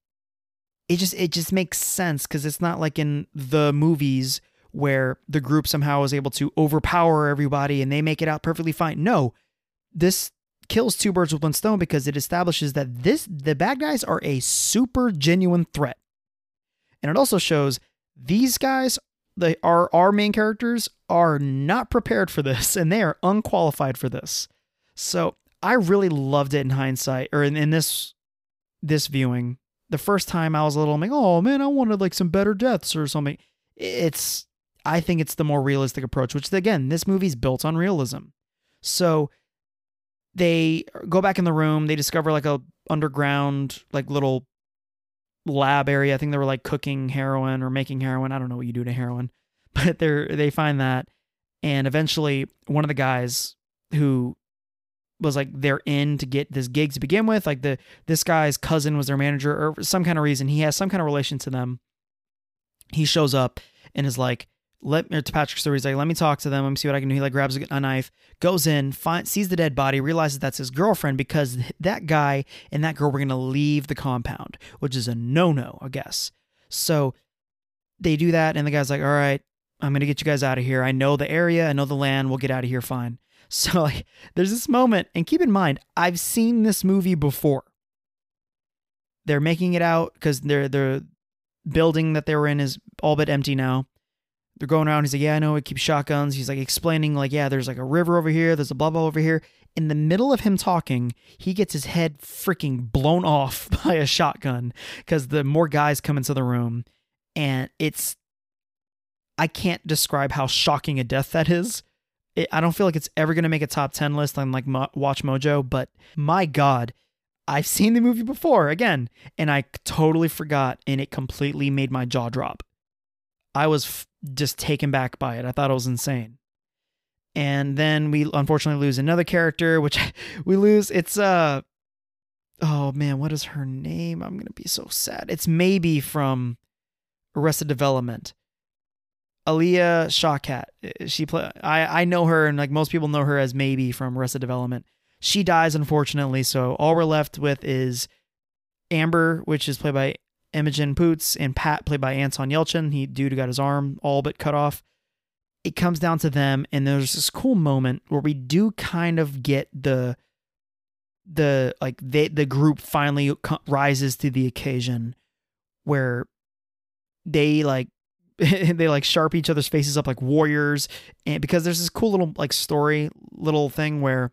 it 0.89 0.97
just 0.97 1.15
it 1.15 1.31
just 1.31 1.53
makes 1.53 1.79
sense 1.79 2.27
cuz 2.27 2.45
it's 2.45 2.61
not 2.61 2.81
like 2.81 2.99
in 2.99 3.27
the 3.35 3.73
movies 3.73 4.41
where 4.73 5.19
the 5.29 5.41
group 5.41 5.67
somehow 5.67 6.03
is 6.03 6.15
able 6.15 6.31
to 6.31 6.53
overpower 6.57 7.29
everybody 7.29 7.83
and 7.83 7.91
they 7.91 8.03
make 8.03 8.23
it 8.23 8.29
out 8.29 8.43
perfectly 8.43 8.73
fine. 8.73 9.03
No, 9.03 9.35
this 9.93 10.31
kills 10.69 10.97
two 10.97 11.13
birds 11.13 11.33
with 11.33 11.43
one 11.43 11.53
stone 11.53 11.79
because 11.79 12.07
it 12.07 12.17
establishes 12.17 12.73
that 12.75 13.03
this 13.03 13.27
the 13.29 13.55
bad 13.55 13.81
guys 13.81 14.05
are 14.05 14.21
a 14.23 14.41
super 14.41 15.11
genuine 15.11 15.67
threat. 15.75 15.99
And 17.03 17.11
it 17.11 17.17
also 17.17 17.39
shows 17.39 17.81
these 18.17 18.59
guys, 18.59 18.99
they 19.37 19.57
are 19.63 19.91
our 19.93 20.13
main 20.13 20.33
characters, 20.33 20.89
are 21.09 21.39
not 21.39 21.91
prepared 21.91 22.31
for 22.31 22.43
this 22.43 22.77
and 22.77 22.91
they 22.91 23.03
are 23.03 23.19
unqualified 23.23 23.99
for 23.99 24.09
this. 24.09 24.49
So 24.95 25.35
I 25.63 25.75
really 25.75 26.09
loved 26.09 26.55
it 26.55 26.61
in 26.61 26.71
hindsight, 26.71 27.29
or 27.33 27.43
in, 27.43 27.57
in 27.57 27.71
this 27.71 28.15
this 28.83 29.07
viewing. 29.07 29.59
The 29.91 29.99
first 29.99 30.29
time 30.29 30.55
I 30.55 30.63
was 30.63 30.77
a 30.77 30.79
little 30.79 30.95
I'm 30.95 31.01
like, 31.01 31.11
oh 31.13 31.43
man, 31.43 31.61
I 31.61 31.67
wanted 31.67 32.01
like 32.01 32.15
some 32.15 32.29
better 32.29 32.55
deaths 32.55 32.95
or 32.95 33.07
something. 33.07 33.37
It's 33.77 34.47
I 34.85 35.01
think 35.01 35.21
it's 35.21 35.35
the 35.35 35.45
more 35.45 35.63
realistic 35.63 36.05
approach, 36.05 36.35
which 36.35 36.53
again, 36.53 36.89
this 36.89 37.07
movie's 37.07 37.35
built 37.35 37.65
on 37.65 37.77
realism. 37.77 38.29
So 38.83 39.31
they 40.35 40.85
go 41.09 41.21
back 41.21 41.39
in 41.39 41.45
the 41.45 41.53
room. 41.53 41.87
They 41.87 41.97
discover 41.97 42.33
like 42.33 42.47
a 42.47 42.61
underground 42.89 43.83
like 43.93 44.09
little 44.11 44.47
lab 45.47 45.89
area. 45.89 46.15
I 46.15 46.19
think 46.19 46.33
they 46.33 46.39
were 46.39 46.45
like 46.45 46.63
cooking 46.63 47.09
heroin 47.09 47.63
or 47.63 47.71
making 47.71 48.01
heroin. 48.01 48.33
I 48.33 48.39
don't 48.39 48.49
know 48.49 48.57
what 48.57 48.67
you 48.67 48.73
do 48.73 48.85
to 48.85 48.93
heroin, 48.93 49.31
but 49.75 49.99
they're 49.99 50.29
they 50.29 50.51
find 50.51 50.81
that, 50.81 51.09
and 51.63 51.87
eventually 51.87 52.47
one 52.67 52.85
of 52.85 52.89
the 52.89 52.95
guys 52.95 53.57
who 53.93 54.37
was 55.21 55.37
like 55.37 55.49
they're 55.53 55.81
in 55.87 56.19
to 56.19 56.27
get 56.27 56.53
this 56.53 56.69
gig 56.69 56.93
to 56.93 57.01
begin 57.01 57.27
with, 57.27 57.47
like 57.47 57.63
the 57.63 57.79
this 58.07 58.25
guy's 58.25 58.57
cousin 58.57 58.97
was 58.97 59.07
their 59.07 59.17
manager 59.17 59.53
or 59.53 59.83
some 59.83 60.05
kind 60.05 60.19
of 60.19 60.25
reason 60.25 60.49
he 60.49 60.61
has 60.61 60.77
some 60.77 60.89
kind 60.89 61.01
of 61.01 61.07
relation 61.07 61.39
to 61.39 61.51
them. 61.51 61.81
He 62.93 63.05
shows 63.05 63.35
up 63.35 63.61
and 63.95 64.07
is 64.07 64.19
like, 64.19 64.49
let 64.83 65.11
me 65.11 65.21
to 65.21 65.33
Patrick 65.33 65.59
Stewart. 65.59 65.77
He's 65.77 65.85
like, 65.85 65.97
let 65.97 66.07
me 66.07 66.15
talk 66.15 66.39
to 66.41 66.51
them. 66.51 66.65
Let 66.65 66.71
me 66.71 66.77
see 66.77 66.89
what 66.89 66.95
I 66.95 67.01
can 67.01 67.09
do. 67.09 67.15
He 67.15 67.21
like 67.21 67.33
grabs 67.33 67.57
a 67.57 67.81
knife, 67.81 68.11
goes 68.41 68.67
in, 68.67 68.93
find, 68.93 69.29
sees 69.29 69.49
the 69.49 69.57
dead 69.57 69.75
body, 69.75 70.01
realizes 70.01 70.39
that's 70.39 70.59
his 70.59 70.71
girlfriend 70.71 71.19
because 71.19 71.59
that 71.81 72.07
guy 72.07 72.45
and 72.73 72.83
that 72.83 72.97
girl 72.97 73.11
were 73.11 73.19
gonna 73.19 73.39
leave 73.39 73.87
the 73.87 73.95
compound, 73.95 74.59
which 74.79 74.97
is 74.97 75.07
a 75.07 75.15
no 75.15 75.53
no, 75.53 75.79
I 75.83 75.89
guess. 75.89 76.33
So 76.69 77.15
they 77.99 78.17
do 78.17 78.31
that, 78.33 78.57
and 78.57 78.67
the 78.67 78.71
guy's 78.71 78.91
like, 78.91 79.03
all 79.03 79.07
right, 79.07 79.43
I'm 79.81 79.93
gonna 79.93 80.07
get 80.07 80.21
you 80.21 80.25
guys 80.25 80.43
out 80.43 80.59
of 80.59 80.65
here. 80.65 80.83
I 80.83 80.93
know 80.93 81.17
the 81.17 81.31
area, 81.31 81.69
I 81.69 81.73
know 81.73 81.85
the 81.85 81.95
land. 81.95 82.29
We'll 82.29 82.39
get 82.39 82.51
out 82.51 82.65
of 82.65 82.71
here 82.71 82.83
fine. 82.83 83.19
So 83.53 83.83
like, 83.83 84.07
there's 84.37 84.53
this 84.53 84.69
moment, 84.69 85.09
and 85.13 85.27
keep 85.27 85.41
in 85.41 85.51
mind, 85.51 85.81
I've 85.97 86.21
seen 86.21 86.63
this 86.63 86.85
movie 86.85 87.17
before. 87.17 87.65
They're 89.25 89.41
making 89.41 89.75
it 89.75 89.83
out 89.83 90.15
because 90.15 90.43
they're 90.43 90.69
the 90.69 91.05
building 91.69 92.13
that 92.13 92.27
they 92.27 92.37
were 92.37 92.47
in 92.47 92.61
is 92.61 92.79
all 93.03 93.17
but 93.17 93.29
empty 93.29 93.57
now 93.57 93.87
they're 94.61 94.69
going 94.69 94.87
around. 94.87 95.05
He's 95.05 95.15
like, 95.15 95.23
yeah, 95.23 95.37
I 95.37 95.39
know. 95.39 95.57
It 95.57 95.65
keeps 95.65 95.81
shotguns. 95.81 96.37
He's 96.37 96.49
like 96.49 96.59
explaining, 96.59 97.15
like, 97.15 97.33
yeah, 97.33 97.49
there's 97.49 97.67
like 97.67 97.79
a 97.79 97.85
river 97.85 98.19
over 98.19 98.29
here. 98.29 98.55
There's 98.55 98.71
a 98.71 98.75
blah 98.75 98.91
blah 98.91 99.07
over 99.07 99.19
here. 99.19 99.43
In 99.75 99.89
the 99.89 99.95
middle 99.95 100.33
of 100.33 100.41
him 100.41 100.57
talking, 100.57 101.15
he 101.39 101.55
gets 101.55 101.73
his 101.73 101.87
head 101.87 102.19
freaking 102.19 102.93
blown 102.93 103.25
off 103.25 103.69
by 103.85 103.95
a 103.95 104.07
shotgun 104.07 104.73
because 104.99 105.29
the 105.29 105.43
more 105.43 105.67
guys 105.67 106.01
come 106.01 106.19
into 106.19 106.35
the 106.35 106.45
room, 106.45 106.85
and 107.35 107.71
it's, 107.79 108.17
I 109.39 109.47
can't 109.47 109.85
describe 109.87 110.33
how 110.33 110.47
shocking 110.47 111.01
a 111.01 111.05
death 111.05 111.33
that 111.33 111.49
is. 111.49 111.83
It, 112.41 112.49
I 112.53 112.61
don't 112.61 112.73
feel 112.73 112.87
like 112.87 112.97
it's 112.97 113.11
ever 113.17 113.35
gonna 113.35 113.49
make 113.49 113.63
a 113.63 113.67
top 113.67 113.93
ten 113.93 114.15
list 114.15 114.39
on 114.39 114.51
like 114.53 114.67
Mo- 114.67 114.89
Watch 114.95 115.23
Mojo, 115.23 115.69
but 115.69 115.91
my 116.17 116.47
God, 116.47 116.95
I've 117.47 117.67
seen 117.67 117.93
the 117.95 118.01
movie 118.01 118.23
before 118.23 118.69
again, 118.69 119.11
and 119.37 119.51
I 119.51 119.65
totally 119.85 120.29
forgot, 120.29 120.79
and 120.87 121.01
it 121.01 121.11
completely 121.11 121.69
made 121.69 121.91
my 121.91 122.05
jaw 122.05 122.29
drop. 122.29 122.63
I 123.55 123.67
was 123.67 123.85
f- 123.85 124.07
just 124.35 124.59
taken 124.59 124.91
back 124.91 125.19
by 125.19 125.37
it. 125.37 125.45
I 125.45 125.53
thought 125.53 125.71
it 125.71 125.75
was 125.75 125.87
insane. 125.87 126.39
And 127.35 127.77
then 127.77 128.11
we 128.11 128.29
unfortunately 128.33 128.85
lose 128.85 128.99
another 128.99 129.25
character, 129.25 129.81
which 129.81 129.99
we 130.45 130.57
lose. 130.57 130.91
It's 130.91 131.19
uh 131.19 131.63
oh 132.63 132.93
man, 132.93 133.19
what 133.19 133.33
is 133.33 133.45
her 133.45 133.67
name? 133.67 134.23
I'm 134.23 134.39
gonna 134.39 134.51
be 134.55 134.69
so 134.69 134.87
sad. 134.89 135.27
It's 135.29 135.47
Maeby 135.47 136.03
from 136.03 136.57
Arrested 137.37 137.69
Development. 137.69 138.33
Alia 139.49 140.07
Shawkat. 140.09 140.65
She 141.07 141.27
play. 141.27 141.51
I 141.63 142.03
I 142.03 142.05
know 142.05 142.27
her, 142.27 142.47
and 142.47 142.59
like 142.59 142.71
most 142.71 142.91
people 142.91 143.09
know 143.09 143.25
her 143.25 143.39
as 143.39 143.55
Maeby 143.55 143.95
from 143.95 144.17
Arrested 144.19 144.41
Development. 144.41 144.85
She 145.21 145.43
dies 145.43 145.75
unfortunately, 145.75 146.43
so 146.43 146.75
all 146.75 146.97
we're 146.97 147.05
left 147.05 147.39
with 147.39 147.65
is 147.65 148.09
Amber, 148.91 149.43
which 149.45 149.69
is 149.69 149.79
played 149.79 149.95
by 149.95 150.15
Imogen 150.53 150.95
Poots, 150.95 151.37
and 151.37 151.55
Pat, 151.55 151.85
played 151.85 152.01
by 152.01 152.15
Anton 152.15 152.51
Yelchin. 152.51 152.93
He 152.93 153.07
dude 153.07 153.37
got 153.37 153.49
his 153.49 153.59
arm 153.59 153.99
all 154.03 154.23
but 154.23 154.39
cut 154.39 154.55
off. 154.55 154.83
It 155.63 155.77
comes 155.77 155.99
down 155.99 156.19
to 156.21 156.31
them, 156.31 156.65
and 156.73 156.87
there's 156.87 157.13
this 157.13 157.31
cool 157.31 157.55
moment 157.55 158.03
where 158.09 158.21
we 158.21 158.35
do 158.35 158.73
kind 158.73 159.19
of 159.19 159.43
get 159.43 159.69
the 159.73 160.17
the 161.31 161.75
like 161.81 162.01
they 162.03 162.29
the 162.29 162.47
group 162.47 162.79
finally 162.79 163.33
rises 163.69 164.17
to 164.17 164.31
the 164.31 164.47
occasion 164.47 165.15
where 165.85 166.27
they 167.25 167.63
like 167.63 167.89
they 168.75 168.89
like 168.89 169.05
sharp 169.05 169.35
each 169.35 169.51
other's 169.51 169.69
faces 169.69 169.99
up 169.99 170.07
like 170.07 170.23
warriors 170.23 170.89
and 171.27 171.43
because 171.43 171.63
there's 171.63 171.79
this 171.79 171.91
cool 171.91 172.11
little 172.11 172.33
like 172.39 172.55
story 172.55 173.11
little 173.33 173.69
thing 173.69 174.01
where 174.01 174.33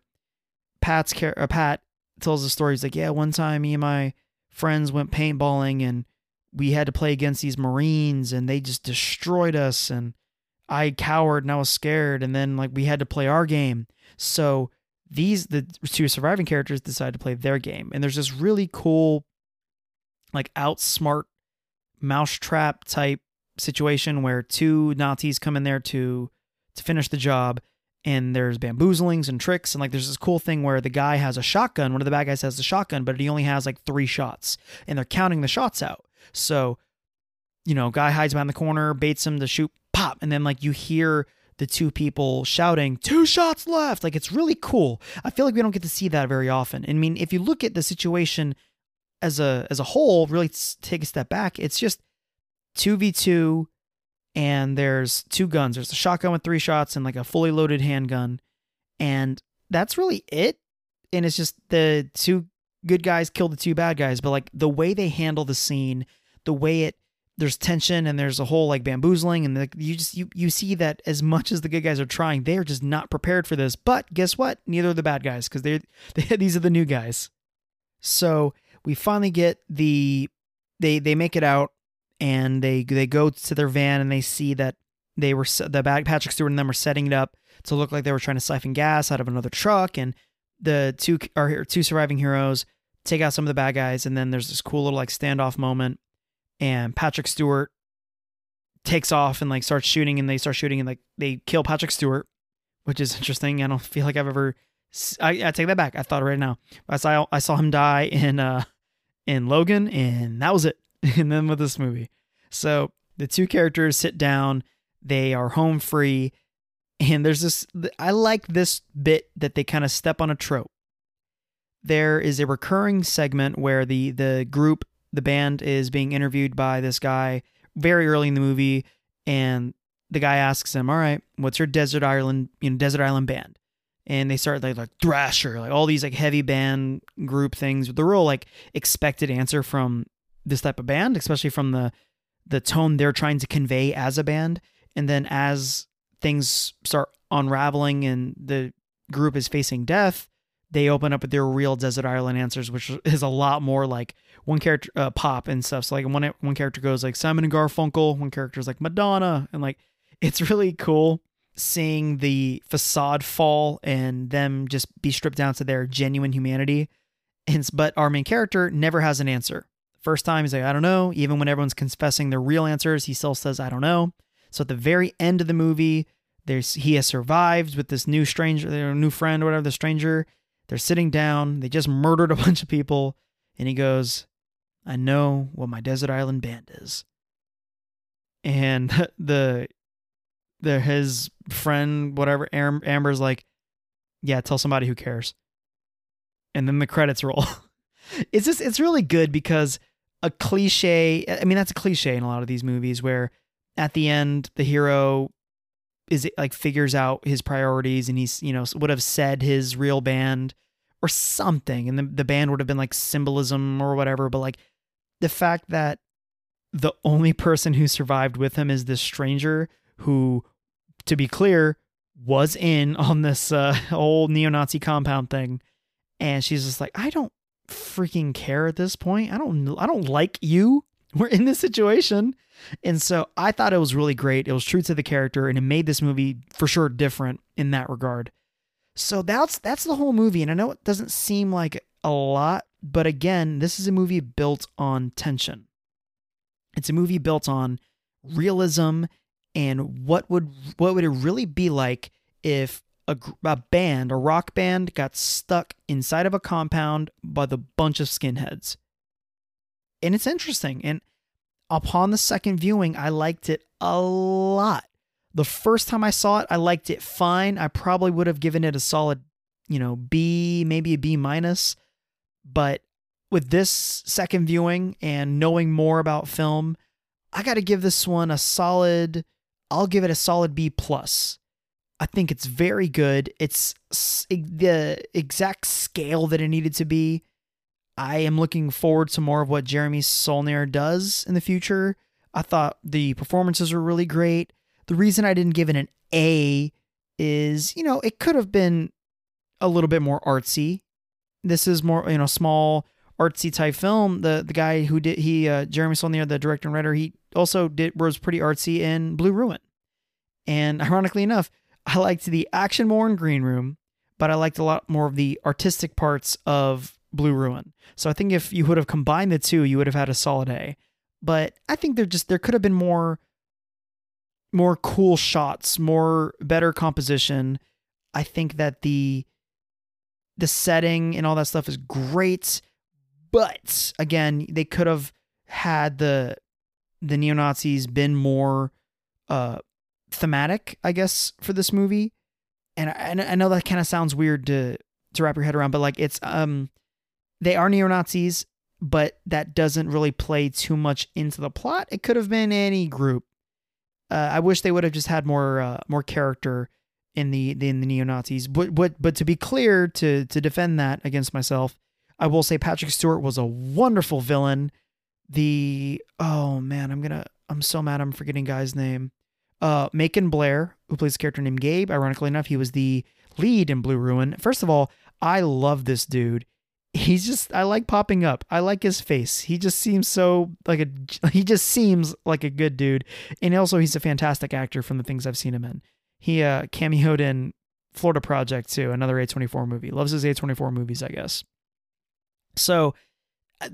pat's 0.80 1.12
uh, 1.22 1.46
pat 1.46 1.82
tells 2.18 2.42
the 2.42 2.48
story. 2.48 2.72
He's 2.72 2.82
like 2.82 2.96
yeah 2.96 3.10
one 3.10 3.32
time 3.32 3.62
me 3.62 3.74
and 3.74 3.82
my 3.82 4.14
friends 4.48 4.90
went 4.90 5.10
paintballing 5.10 5.86
and 5.86 6.06
we 6.54 6.70
had 6.72 6.86
to 6.86 6.92
play 6.92 7.12
against 7.12 7.42
these 7.42 7.58
marines 7.58 8.32
and 8.32 8.48
they 8.48 8.60
just 8.60 8.82
destroyed 8.82 9.54
us 9.54 9.90
and 9.90 10.14
i 10.70 10.90
cowered 10.90 11.44
and 11.44 11.52
i 11.52 11.56
was 11.56 11.68
scared 11.68 12.22
and 12.22 12.34
then 12.34 12.56
like 12.56 12.70
we 12.72 12.86
had 12.86 12.98
to 13.00 13.06
play 13.06 13.26
our 13.26 13.44
game. 13.44 13.86
So 14.16 14.70
these 15.10 15.48
the 15.48 15.66
two 15.84 16.08
surviving 16.08 16.46
characters 16.46 16.80
decide 16.80 17.12
to 17.12 17.18
play 17.18 17.34
their 17.34 17.58
game 17.58 17.90
and 17.92 18.02
there's 18.02 18.16
this 18.16 18.32
really 18.32 18.70
cool 18.72 19.26
like 20.32 20.52
outsmart 20.54 21.24
mousetrap 22.00 22.84
type 22.84 23.20
situation 23.60 24.22
where 24.22 24.42
two 24.42 24.94
Nazis 24.94 25.38
come 25.38 25.56
in 25.56 25.64
there 25.64 25.80
to 25.80 26.30
to 26.74 26.82
finish 26.82 27.08
the 27.08 27.16
job 27.16 27.60
and 28.04 28.34
there's 28.34 28.58
bamboozlings 28.58 29.28
and 29.28 29.40
tricks 29.40 29.74
and 29.74 29.80
like 29.80 29.90
there's 29.90 30.06
this 30.06 30.16
cool 30.16 30.38
thing 30.38 30.62
where 30.62 30.80
the 30.80 30.88
guy 30.88 31.16
has 31.16 31.36
a 31.36 31.42
shotgun 31.42 31.92
one 31.92 32.00
of 32.00 32.04
the 32.04 32.10
bad 32.10 32.26
guys 32.26 32.42
has 32.42 32.56
the 32.56 32.62
shotgun 32.62 33.04
but 33.04 33.18
he 33.18 33.28
only 33.28 33.42
has 33.42 33.66
like 33.66 33.80
three 33.82 34.06
shots 34.06 34.56
and 34.86 34.96
they're 34.96 35.04
counting 35.04 35.40
the 35.40 35.48
shots 35.48 35.82
out. 35.82 36.04
So 36.32 36.78
you 37.64 37.74
know 37.74 37.90
guy 37.90 38.10
hides 38.10 38.34
behind 38.34 38.48
the 38.48 38.54
corner 38.54 38.94
baits 38.94 39.26
him 39.26 39.40
to 39.40 39.46
shoot 39.46 39.70
pop 39.92 40.18
and 40.22 40.30
then 40.30 40.44
like 40.44 40.62
you 40.62 40.70
hear 40.70 41.26
the 41.58 41.66
two 41.66 41.90
people 41.90 42.44
shouting 42.44 42.96
two 42.96 43.26
shots 43.26 43.66
left! 43.66 44.04
Like 44.04 44.14
it's 44.14 44.30
really 44.30 44.54
cool. 44.54 45.02
I 45.24 45.30
feel 45.30 45.44
like 45.44 45.56
we 45.56 45.62
don't 45.62 45.72
get 45.72 45.82
to 45.82 45.88
see 45.88 46.06
that 46.08 46.28
very 46.28 46.48
often. 46.48 46.84
I 46.88 46.92
mean 46.92 47.16
if 47.16 47.32
you 47.32 47.40
look 47.40 47.64
at 47.64 47.74
the 47.74 47.82
situation 47.82 48.54
as 49.20 49.40
a 49.40 49.66
as 49.70 49.80
a 49.80 49.84
whole 49.84 50.26
really 50.28 50.48
take 50.80 51.02
a 51.02 51.06
step 51.06 51.28
back 51.28 51.58
it's 51.58 51.78
just 51.78 52.00
2v2 52.78 53.66
and 54.34 54.78
there's 54.78 55.24
two 55.24 55.46
guns. 55.46 55.74
There's 55.76 55.92
a 55.92 55.96
shotgun 55.96 56.32
with 56.32 56.42
three 56.42 56.58
shots 56.58 56.96
and 56.96 57.04
like 57.04 57.16
a 57.16 57.24
fully 57.24 57.50
loaded 57.50 57.80
handgun. 57.80 58.40
And 58.98 59.42
that's 59.68 59.98
really 59.98 60.24
it. 60.30 60.58
And 61.12 61.26
it's 61.26 61.36
just 61.36 61.56
the 61.68 62.08
two 62.14 62.46
good 62.86 63.02
guys 63.02 63.30
kill 63.30 63.48
the 63.48 63.56
two 63.56 63.74
bad 63.74 63.96
guys, 63.96 64.20
but 64.20 64.30
like 64.30 64.50
the 64.54 64.68
way 64.68 64.94
they 64.94 65.08
handle 65.08 65.44
the 65.44 65.54
scene, 65.54 66.06
the 66.44 66.52
way 66.54 66.84
it 66.84 66.96
there's 67.36 67.56
tension 67.56 68.06
and 68.06 68.18
there's 68.18 68.40
a 68.40 68.44
whole 68.44 68.66
like 68.66 68.82
bamboozling 68.82 69.44
and 69.44 69.56
the, 69.56 69.68
you 69.76 69.94
just 69.94 70.16
you 70.16 70.28
you 70.34 70.50
see 70.50 70.74
that 70.74 71.00
as 71.06 71.22
much 71.22 71.52
as 71.52 71.60
the 71.60 71.68
good 71.68 71.82
guys 71.82 72.00
are 72.00 72.06
trying, 72.06 72.42
they 72.42 72.58
are 72.58 72.64
just 72.64 72.82
not 72.82 73.10
prepared 73.10 73.46
for 73.46 73.56
this. 73.56 73.76
But 73.76 74.12
guess 74.12 74.36
what? 74.36 74.58
Neither 74.66 74.90
are 74.90 74.94
the 74.94 75.02
bad 75.02 75.22
guys 75.22 75.48
because 75.48 75.62
they're 75.62 75.80
they, 76.14 76.36
these 76.36 76.56
are 76.56 76.60
the 76.60 76.70
new 76.70 76.84
guys. 76.84 77.30
So 78.00 78.54
we 78.84 78.94
finally 78.94 79.30
get 79.30 79.58
the 79.68 80.28
they 80.80 80.98
they 80.98 81.14
make 81.14 81.36
it 81.36 81.44
out 81.44 81.72
and 82.20 82.62
they 82.62 82.84
they 82.84 83.06
go 83.06 83.30
to 83.30 83.54
their 83.54 83.68
van 83.68 84.00
and 84.00 84.10
they 84.10 84.20
see 84.20 84.54
that 84.54 84.76
they 85.16 85.34
were 85.34 85.44
the 85.44 85.82
bad 85.82 86.04
Patrick 86.06 86.32
Stewart 86.32 86.50
and 86.50 86.58
them 86.58 86.66
were 86.66 86.72
setting 86.72 87.06
it 87.06 87.12
up 87.12 87.36
to 87.64 87.74
look 87.74 87.92
like 87.92 88.04
they 88.04 88.12
were 88.12 88.18
trying 88.18 88.36
to 88.36 88.40
siphon 88.40 88.72
gas 88.72 89.10
out 89.10 89.20
of 89.20 89.28
another 89.28 89.50
truck 89.50 89.98
and 89.98 90.14
the 90.60 90.94
two 90.98 91.18
are 91.36 91.64
two 91.64 91.82
surviving 91.82 92.18
heroes 92.18 92.66
take 93.04 93.20
out 93.20 93.32
some 93.32 93.44
of 93.44 93.48
the 93.48 93.54
bad 93.54 93.74
guys 93.74 94.06
and 94.06 94.16
then 94.16 94.30
there's 94.30 94.48
this 94.48 94.60
cool 94.60 94.84
little 94.84 94.96
like 94.96 95.08
standoff 95.08 95.58
moment 95.58 95.98
and 96.60 96.94
Patrick 96.94 97.26
Stewart 97.26 97.70
takes 98.84 99.12
off 99.12 99.40
and 99.40 99.50
like 99.50 99.62
starts 99.62 99.86
shooting 99.86 100.18
and 100.18 100.28
they 100.28 100.38
start 100.38 100.56
shooting 100.56 100.80
and 100.80 100.86
like 100.86 100.98
they 101.16 101.40
kill 101.46 101.62
Patrick 101.62 101.90
Stewart 101.90 102.26
which 102.84 103.00
is 103.00 103.16
interesting. 103.16 103.62
I 103.62 103.66
don't 103.66 103.82
feel 103.82 104.06
like 104.06 104.16
I've 104.16 104.26
ever 104.26 104.56
I, 105.20 105.48
I 105.48 105.50
take 105.50 105.66
that 105.66 105.76
back. 105.76 105.94
I 105.94 106.02
thought 106.02 106.22
right 106.22 106.38
now. 106.38 106.56
I 106.88 106.96
saw 106.96 107.26
I 107.30 107.38
saw 107.38 107.56
him 107.56 107.70
die 107.70 108.04
in 108.04 108.40
uh 108.40 108.64
in 109.26 109.46
Logan 109.46 109.88
and 109.88 110.40
that 110.42 110.52
was 110.52 110.64
it 110.64 110.78
and 111.16 111.30
then 111.30 111.48
with 111.48 111.58
this 111.58 111.78
movie. 111.78 112.10
So 112.50 112.92
the 113.16 113.26
two 113.26 113.46
characters 113.46 113.96
sit 113.96 114.16
down, 114.18 114.64
they 115.02 115.34
are 115.34 115.50
home 115.50 115.78
free, 115.78 116.32
and 117.00 117.24
there's 117.24 117.40
this 117.40 117.66
I 117.98 118.10
like 118.10 118.46
this 118.48 118.82
bit 119.00 119.30
that 119.36 119.54
they 119.54 119.64
kind 119.64 119.84
of 119.84 119.90
step 119.90 120.20
on 120.20 120.30
a 120.30 120.34
trope. 120.34 120.70
There 121.82 122.20
is 122.20 122.40
a 122.40 122.46
recurring 122.46 123.02
segment 123.04 123.58
where 123.58 123.84
the 123.84 124.10
the 124.10 124.46
group, 124.50 124.84
the 125.12 125.22
band 125.22 125.62
is 125.62 125.90
being 125.90 126.12
interviewed 126.12 126.56
by 126.56 126.80
this 126.80 126.98
guy 126.98 127.42
very 127.76 128.08
early 128.08 128.28
in 128.28 128.34
the 128.34 128.40
movie 128.40 128.84
and 129.26 129.74
the 130.10 130.20
guy 130.20 130.36
asks 130.36 130.74
him, 130.74 130.88
"All 130.90 130.96
right, 130.96 131.22
what's 131.36 131.58
your 131.58 131.66
desert 131.66 132.02
island, 132.02 132.48
you 132.60 132.70
know, 132.70 132.76
desert 132.76 133.02
island 133.02 133.26
band?" 133.26 133.58
And 134.06 134.30
they 134.30 134.36
start 134.38 134.62
like 134.62 134.76
like 134.76 134.90
Thrasher, 135.02 135.60
like 135.60 135.70
all 135.70 135.86
these 135.86 136.02
like 136.02 136.14
heavy 136.14 136.42
band 136.42 137.02
group 137.24 137.54
things 137.54 137.88
with 137.88 137.96
the 137.96 138.04
real 138.04 138.24
like 138.24 138.46
expected 138.74 139.30
answer 139.30 139.62
from 139.62 140.06
this 140.48 140.60
type 140.60 140.80
of 140.80 140.86
band, 140.86 141.16
especially 141.16 141.50
from 141.50 141.72
the 141.72 141.92
the 142.46 142.60
tone 142.60 142.96
they're 142.96 143.12
trying 143.12 143.38
to 143.38 143.46
convey 143.46 143.92
as 143.92 144.16
a 144.18 144.24
band. 144.24 144.60
And 144.96 145.08
then 145.08 145.26
as 145.30 145.86
things 146.20 146.72
start 146.84 147.10
unraveling 147.30 148.04
and 148.04 148.34
the 148.42 148.72
group 149.12 149.36
is 149.36 149.48
facing 149.48 149.84
death, 149.84 150.28
they 150.70 150.88
open 150.88 151.12
up 151.12 151.22
with 151.22 151.30
their 151.30 151.46
real 151.46 151.76
desert 151.76 152.04
island 152.04 152.38
answers, 152.38 152.70
which 152.70 152.90
is 153.04 153.22
a 153.22 153.28
lot 153.28 153.62
more 153.62 153.86
like 153.86 154.14
one 154.44 154.58
character 154.58 154.90
uh, 154.96 155.10
pop 155.10 155.48
and 155.48 155.64
stuff. 155.64 155.84
So 155.84 155.94
like 155.94 156.08
one 156.08 156.32
one 156.40 156.54
character 156.54 156.80
goes 156.80 157.04
like 157.04 157.16
Simon 157.16 157.44
and 157.44 157.52
Garfunkel, 157.52 158.18
one 158.18 158.30
character 158.30 158.60
is 158.60 158.66
like 158.66 158.80
Madonna, 158.80 159.48
and 159.52 159.62
like 159.62 159.78
it's 160.20 160.50
really 160.50 160.72
cool 160.72 161.22
seeing 161.54 162.18
the 162.18 162.62
facade 162.66 163.24
fall 163.24 163.80
and 163.82 164.30
them 164.30 164.68
just 164.68 164.86
be 165.02 165.10
stripped 165.10 165.36
down 165.36 165.54
to 165.54 165.64
their 165.64 165.86
genuine 165.86 166.32
humanity. 166.32 166.88
And 167.46 167.66
but 167.72 167.94
our 167.96 168.10
main 168.10 168.24
character 168.24 168.70
never 168.70 169.00
has 169.00 169.20
an 169.20 169.28
answer. 169.28 169.66
First 170.00 170.24
time, 170.24 170.44
he's 170.44 170.52
like, 170.52 170.62
I 170.62 170.72
don't 170.72 170.82
know. 170.82 171.12
Even 171.14 171.38
when 171.38 171.48
everyone's 171.48 171.74
confessing 171.74 172.30
their 172.30 172.40
real 172.40 172.66
answers, 172.66 173.06
he 173.06 173.14
still 173.14 173.34
says, 173.34 173.58
I 173.58 173.68
don't 173.68 173.80
know. 173.80 174.12
So 174.50 174.62
at 174.62 174.68
the 174.68 174.74
very 174.74 175.12
end 175.18 175.40
of 175.40 175.46
the 175.46 175.54
movie, 175.54 176.06
there's 176.46 176.74
he 176.74 176.94
has 176.94 177.06
survived 177.06 177.76
with 177.76 177.88
this 177.88 178.06
new 178.06 178.24
stranger, 178.24 178.70
their 178.70 178.94
new 178.94 179.10
friend 179.10 179.42
or 179.42 179.46
whatever, 179.46 179.62
the 179.62 179.72
stranger. 179.72 180.26
They're 180.68 180.78
sitting 180.78 181.10
down. 181.10 181.60
They 181.60 181.68
just 181.68 181.88
murdered 181.88 182.30
a 182.30 182.36
bunch 182.44 182.62
of 182.62 182.68
people. 182.68 183.16
And 183.58 183.68
he 183.68 183.74
goes, 183.74 184.26
I 184.86 184.96
know 184.96 185.48
what 185.52 185.68
my 185.68 185.80
desert 185.80 186.10
island 186.10 186.42
band 186.42 186.70
is. 186.80 187.04
And 188.44 188.90
the 189.18 189.68
the 190.60 190.80
his 190.80 191.30
friend, 191.50 192.16
whatever, 192.16 192.48
Amber's 192.52 193.20
like, 193.20 193.44
yeah, 194.22 194.40
tell 194.40 194.58
somebody 194.58 194.86
who 194.86 194.94
cares. 194.94 195.34
And 196.54 196.66
then 196.66 196.78
the 196.78 196.86
credits 196.86 197.22
roll. 197.22 197.44
it's 198.32 198.46
just 198.46 198.60
it's 198.60 198.80
really 198.80 199.02
good 199.02 199.30
because 199.30 199.78
a 200.22 200.30
cliche. 200.30 201.24
I 201.28 201.44
mean, 201.44 201.56
that's 201.56 201.70
a 201.70 201.74
cliche 201.74 202.16
in 202.16 202.22
a 202.22 202.28
lot 202.28 202.42
of 202.42 202.48
these 202.48 202.64
movies 202.64 203.02
where 203.02 203.30
at 203.76 203.94
the 203.94 204.08
end 204.08 204.50
the 204.56 204.64
hero 204.64 205.30
is 206.10 206.28
like 206.36 206.52
figures 206.52 206.94
out 206.94 207.26
his 207.26 207.40
priorities 207.42 208.08
and 208.08 208.18
he's 208.18 208.42
you 208.42 208.52
know 208.52 208.64
would 208.74 208.90
have 208.90 209.02
said 209.02 209.42
his 209.42 209.76
real 209.76 210.00
band 210.00 210.54
or 211.00 211.08
something 211.08 211.88
and 211.88 211.98
the, 211.98 212.02
the 212.02 212.24
band 212.24 212.50
would 212.50 212.60
have 212.60 212.66
been 212.66 212.76
like 212.76 212.92
symbolism 212.92 213.80
or 213.80 213.94
whatever 213.94 214.28
but 214.28 214.38
like 214.38 214.56
the 215.20 215.28
fact 215.28 215.64
that 215.68 215.98
the 216.72 216.92
only 217.04 217.32
person 217.32 217.74
who 217.74 217.86
survived 217.86 218.36
with 218.36 218.56
him 218.56 218.70
is 218.70 218.84
this 218.84 219.00
stranger 219.00 219.68
who 219.98 220.44
to 221.06 221.16
be 221.16 221.28
clear 221.28 221.76
was 222.24 222.56
in 222.56 222.96
on 222.96 223.22
this 223.22 223.52
uh, 223.52 223.76
old 223.92 224.30
neo-nazi 224.30 224.78
compound 224.78 225.30
thing 225.30 225.60
and 226.18 226.42
she's 226.44 226.64
just 226.64 226.80
like 226.80 226.90
i 226.94 227.10
don't 227.10 227.32
freaking 227.68 228.34
care 228.34 228.66
at 228.66 228.76
this 228.76 228.96
point. 228.96 229.32
I 229.32 229.38
don't 229.38 229.76
I 229.78 229.86
don't 229.86 230.08
like 230.08 230.38
you. 230.40 230.84
We're 231.14 231.28
in 231.28 231.44
this 231.44 231.58
situation. 231.58 232.34
And 232.82 233.00
so 233.00 233.28
I 233.36 233.52
thought 233.52 233.72
it 233.72 233.78
was 233.78 233.94
really 233.94 234.14
great. 234.14 234.48
It 234.48 234.52
was 234.52 234.64
true 234.64 234.82
to 234.82 234.94
the 234.94 235.02
character 235.02 235.48
and 235.48 235.56
it 235.56 235.62
made 235.62 235.86
this 235.86 236.02
movie 236.02 236.38
for 236.52 236.66
sure 236.66 236.88
different 236.88 237.40
in 237.56 237.70
that 237.70 237.88
regard. 237.88 238.32
So 238.96 239.22
that's 239.22 239.58
that's 239.58 239.84
the 239.84 239.94
whole 239.94 240.12
movie 240.12 240.42
and 240.42 240.50
I 240.50 240.54
know 240.54 240.72
it 240.72 240.82
doesn't 240.84 241.12
seem 241.12 241.52
like 241.52 241.84
a 242.02 242.10
lot, 242.10 242.66
but 242.82 243.06
again, 243.06 243.60
this 243.60 243.78
is 243.78 243.86
a 243.86 243.92
movie 243.92 244.20
built 244.20 244.66
on 244.76 245.12
tension. 245.14 245.66
It's 246.76 246.90
a 246.90 246.94
movie 246.94 247.18
built 247.18 247.48
on 247.48 247.78
realism 248.22 249.04
and 249.54 250.06
what 250.06 250.28
would 250.30 250.50
what 250.76 250.94
would 250.94 251.04
it 251.04 251.08
really 251.10 251.46
be 251.46 251.70
like 251.70 252.10
if 252.42 252.82
a, 253.08 253.16
a 253.42 253.56
band, 253.56 254.12
a 254.12 254.16
rock 254.16 254.54
band, 254.54 254.94
got 254.94 255.16
stuck 255.16 255.74
inside 255.88 256.26
of 256.26 256.34
a 256.34 256.40
compound 256.40 257.10
by 257.24 257.46
the 257.46 257.58
bunch 257.58 257.98
of 257.98 258.06
skinheads. 258.06 258.76
And 260.02 260.14
it's 260.14 260.26
interesting. 260.26 260.84
And 260.84 261.00
upon 261.70 262.10
the 262.10 262.18
second 262.18 262.60
viewing, 262.60 262.96
I 262.96 263.08
liked 263.08 263.48
it 263.48 263.64
a 263.80 264.00
lot. 264.00 264.84
The 265.34 265.44
first 265.44 265.88
time 265.88 266.04
I 266.04 266.10
saw 266.10 266.40
it, 266.40 266.46
I 266.50 266.56
liked 266.56 266.90
it 266.90 267.02
fine. 267.02 267.58
I 267.58 267.68
probably 267.68 268.10
would 268.10 268.26
have 268.26 268.40
given 268.40 268.62
it 268.62 268.76
a 268.76 268.80
solid, 268.80 269.22
you 269.68 269.78
know, 269.78 269.96
B, 269.96 270.64
maybe 270.66 270.94
a 270.94 270.98
B 270.98 271.16
minus. 271.16 271.76
But 272.44 272.82
with 273.30 273.50
this 273.50 273.70
second 274.06 274.46
viewing 274.46 274.96
and 275.00 275.38
knowing 275.38 275.72
more 275.72 275.98
about 275.98 276.28
film, 276.28 276.76
I 277.32 277.42
got 277.42 277.54
to 277.54 277.62
give 277.62 277.82
this 277.82 278.06
one 278.06 278.30
a 278.30 278.38
solid. 278.38 279.24
I'll 279.70 279.86
give 279.86 280.04
it 280.04 280.10
a 280.10 280.14
solid 280.14 280.54
B 280.54 280.70
plus. 280.70 281.37
I 282.00 282.06
think 282.06 282.30
it's 282.30 282.46
very 282.46 282.88
good. 282.88 283.32
It's 283.40 283.74
the 284.30 285.02
exact 285.14 285.66
scale 285.66 286.26
that 286.28 286.40
it 286.40 286.48
needed 286.48 286.74
to 286.74 286.84
be. 286.84 287.24
I 287.96 288.18
am 288.18 288.38
looking 288.38 288.70
forward 288.70 289.08
to 289.10 289.20
more 289.20 289.42
of 289.42 289.48
what 289.48 289.64
Jeremy 289.64 290.02
Saulnier 290.02 290.66
does 290.66 291.24
in 291.26 291.34
the 291.34 291.40
future. 291.40 291.96
I 292.32 292.42
thought 292.42 292.78
the 292.84 293.14
performances 293.14 293.72
were 293.72 293.82
really 293.82 294.06
great. 294.06 294.52
The 294.86 294.94
reason 294.94 295.24
I 295.24 295.34
didn't 295.34 295.54
give 295.54 295.68
it 295.68 295.76
an 295.76 295.88
A 296.14 296.72
is, 297.18 297.76
you 297.76 297.82
know, 297.82 298.00
it 298.00 298.20
could 298.20 298.36
have 298.36 298.52
been 298.52 298.92
a 299.60 299.66
little 299.68 299.88
bit 299.88 300.02
more 300.02 300.20
artsy. 300.20 300.82
This 301.42 301.66
is 301.66 301.82
more, 301.82 302.08
you 302.08 302.18
know, 302.18 302.26
small 302.26 302.86
artsy 303.18 303.52
type 303.52 303.74
film. 303.74 304.20
The 304.20 304.44
the 304.46 304.52
guy 304.52 304.84
who 304.84 305.00
did 305.00 305.18
he 305.18 305.48
uh, 305.48 305.64
Jeremy 305.64 305.96
Saulnier, 305.96 306.26
the 306.26 306.38
director 306.38 306.68
and 306.68 306.74
writer, 306.74 306.94
he 306.94 307.14
also 307.34 307.68
did 307.68 307.98
was 308.00 308.18
pretty 308.18 308.38
artsy 308.38 308.78
in 308.78 309.16
Blue 309.16 309.32
Ruin. 309.32 309.58
And 310.46 310.80
ironically 310.82 311.22
enough, 311.24 311.50
I 311.88 311.98
liked 311.98 312.26
the 312.26 312.46
action 312.52 312.86
more 312.86 313.08
in 313.08 313.16
Green 313.16 313.42
Room, 313.42 313.78
but 314.18 314.30
I 314.30 314.34
liked 314.34 314.58
a 314.58 314.62
lot 314.62 314.90
more 314.90 315.06
of 315.06 315.16
the 315.16 315.40
artistic 315.46 315.96
parts 315.96 316.36
of 316.44 316.98
Blue 317.14 317.32
Ruin. 317.32 317.72
So 317.96 318.10
I 318.10 318.12
think 318.12 318.30
if 318.30 318.52
you 318.52 318.66
would 318.66 318.76
have 318.76 318.86
combined 318.86 319.32
the 319.32 319.38
two, 319.38 319.62
you 319.62 319.78
would 319.78 319.86
have 319.86 319.94
had 319.94 320.10
a 320.10 320.14
solid 320.14 320.50
A. 320.50 320.76
But 321.22 321.54
I 321.66 321.76
think 321.76 321.96
there 321.96 322.04
just 322.04 322.28
there 322.28 322.38
could 322.38 322.52
have 322.52 322.62
been 322.62 322.74
more 322.74 323.18
more 324.52 324.76
cool 324.76 325.16
shots, 325.16 325.78
more 325.78 326.34
better 326.40 326.74
composition. 326.74 327.58
I 328.12 328.22
think 328.22 328.58
that 328.58 328.82
the 328.82 329.24
the 330.36 330.46
setting 330.46 331.16
and 331.16 331.26
all 331.26 331.34
that 331.36 331.46
stuff 331.46 331.68
is 331.68 331.78
great, 331.78 332.60
but 333.32 333.94
again, 333.98 334.46
they 334.50 334.64
could 334.66 334.86
have 334.86 335.10
had 335.46 335.96
the 335.96 336.36
the 337.00 337.16
neo 337.16 337.32
Nazis 337.32 337.86
been 337.86 338.14
more 338.14 338.72
uh 339.30 339.58
thematic, 340.10 340.78
I 340.82 340.92
guess, 340.92 341.32
for 341.40 341.52
this 341.52 341.72
movie. 341.72 342.12
And 342.76 342.90
I, 342.90 343.32
I 343.32 343.34
know 343.34 343.48
that 343.48 343.64
kind 343.64 343.80
of 343.80 343.86
sounds 343.86 344.14
weird 344.14 344.46
to 344.46 344.78
to 345.14 345.22
wrap 345.22 345.36
your 345.36 345.44
head 345.44 345.54
around, 345.54 345.70
but 345.70 345.80
like 345.80 345.98
it's 345.98 346.20
um 346.22 346.70
they 347.40 347.56
are 347.56 347.68
neo 347.68 347.88
Nazis, 347.88 348.46
but 348.80 349.20
that 349.26 349.54
doesn't 349.54 349.90
really 349.90 350.10
play 350.10 350.48
too 350.48 350.76
much 350.76 351.08
into 351.14 351.40
the 351.40 351.50
plot. 351.50 351.88
It 351.90 352.02
could 352.02 352.16
have 352.16 352.28
been 352.28 352.52
any 352.52 352.86
group. 352.86 353.24
Uh, 354.10 354.30
I 354.32 354.40
wish 354.40 354.62
they 354.62 354.72
would 354.72 354.84
have 354.84 354.92
just 354.92 355.08
had 355.08 355.26
more 355.26 355.60
uh, 355.60 355.78
more 355.88 356.02
character 356.02 356.70
in 357.14 357.30
the, 357.30 357.50
in 357.50 357.80
the 357.80 357.86
neo 357.86 358.04
Nazis. 358.04 358.46
But 358.46 358.74
but 358.74 359.00
but 359.00 359.16
to 359.16 359.24
be 359.24 359.36
clear, 359.36 359.88
to 359.88 360.24
to 360.26 360.40
defend 360.40 360.78
that 360.80 361.00
against 361.04 361.34
myself, 361.34 361.78
I 362.18 362.26
will 362.26 362.42
say 362.42 362.58
Patrick 362.58 362.90
Stewart 362.90 363.20
was 363.20 363.38
a 363.38 363.44
wonderful 363.44 364.20
villain. 364.20 364.72
The 365.28 366.02
oh 366.18 366.60
man, 366.60 366.90
I'm 366.90 367.02
gonna 367.02 367.26
I'm 367.48 367.62
so 367.62 367.82
mad 367.82 368.00
I'm 368.00 368.12
forgetting 368.12 368.44
guy's 368.44 368.74
name. 368.74 369.10
Uh, 369.60 369.88
Macon 369.92 370.30
Blair, 370.30 370.76
who 370.88 370.96
plays 370.96 371.16
a 371.16 371.18
character 371.18 371.42
named 371.42 371.60
Gabe. 371.60 371.90
Ironically 371.90 372.28
enough, 372.28 372.46
he 372.46 372.56
was 372.56 372.72
the 372.72 373.04
lead 373.36 373.70
in 373.70 373.82
Blue 373.82 373.96
Ruin. 373.96 374.36
First 374.38 374.62
of 374.62 374.70
all, 374.70 374.90
I 375.20 375.40
love 375.40 375.84
this 375.84 376.06
dude 376.06 376.44
he's 376.92 377.26
just 377.26 377.52
I 377.52 377.62
like 377.62 377.86
popping 377.86 378.24
up. 378.24 378.44
I 378.50 378.60
like 378.60 378.82
his 378.82 379.00
face. 379.00 379.40
He 379.40 379.58
just 379.58 379.78
seems 379.78 380.08
so 380.08 380.52
like 380.66 380.80
a 380.80 381.28
he 381.32 381.44
just 381.44 381.66
seems 381.66 382.14
like 382.24 382.44
a 382.44 382.50
good 382.50 382.76
dude. 382.76 383.04
And 383.42 383.54
also 383.54 383.78
he's 383.78 383.96
a 383.96 384.00
fantastic 384.00 384.54
actor 384.54 384.82
from 384.82 384.98
the 384.98 385.04
things 385.04 385.26
I've 385.26 385.38
seen 385.38 385.54
him 385.54 385.64
in. 385.64 385.82
He 386.18 386.42
uh 386.42 386.62
cameoed 386.66 387.20
in 387.20 387.54
Florida 387.92 388.20
Project 388.20 388.72
too, 388.72 388.92
another 388.92 389.16
A24 389.16 389.66
movie. 389.66 389.90
Loves 389.90 390.12
his 390.12 390.24
A24 390.24 390.72
movies, 390.72 391.02
I 391.02 391.08
guess. 391.08 391.44
So 392.56 392.94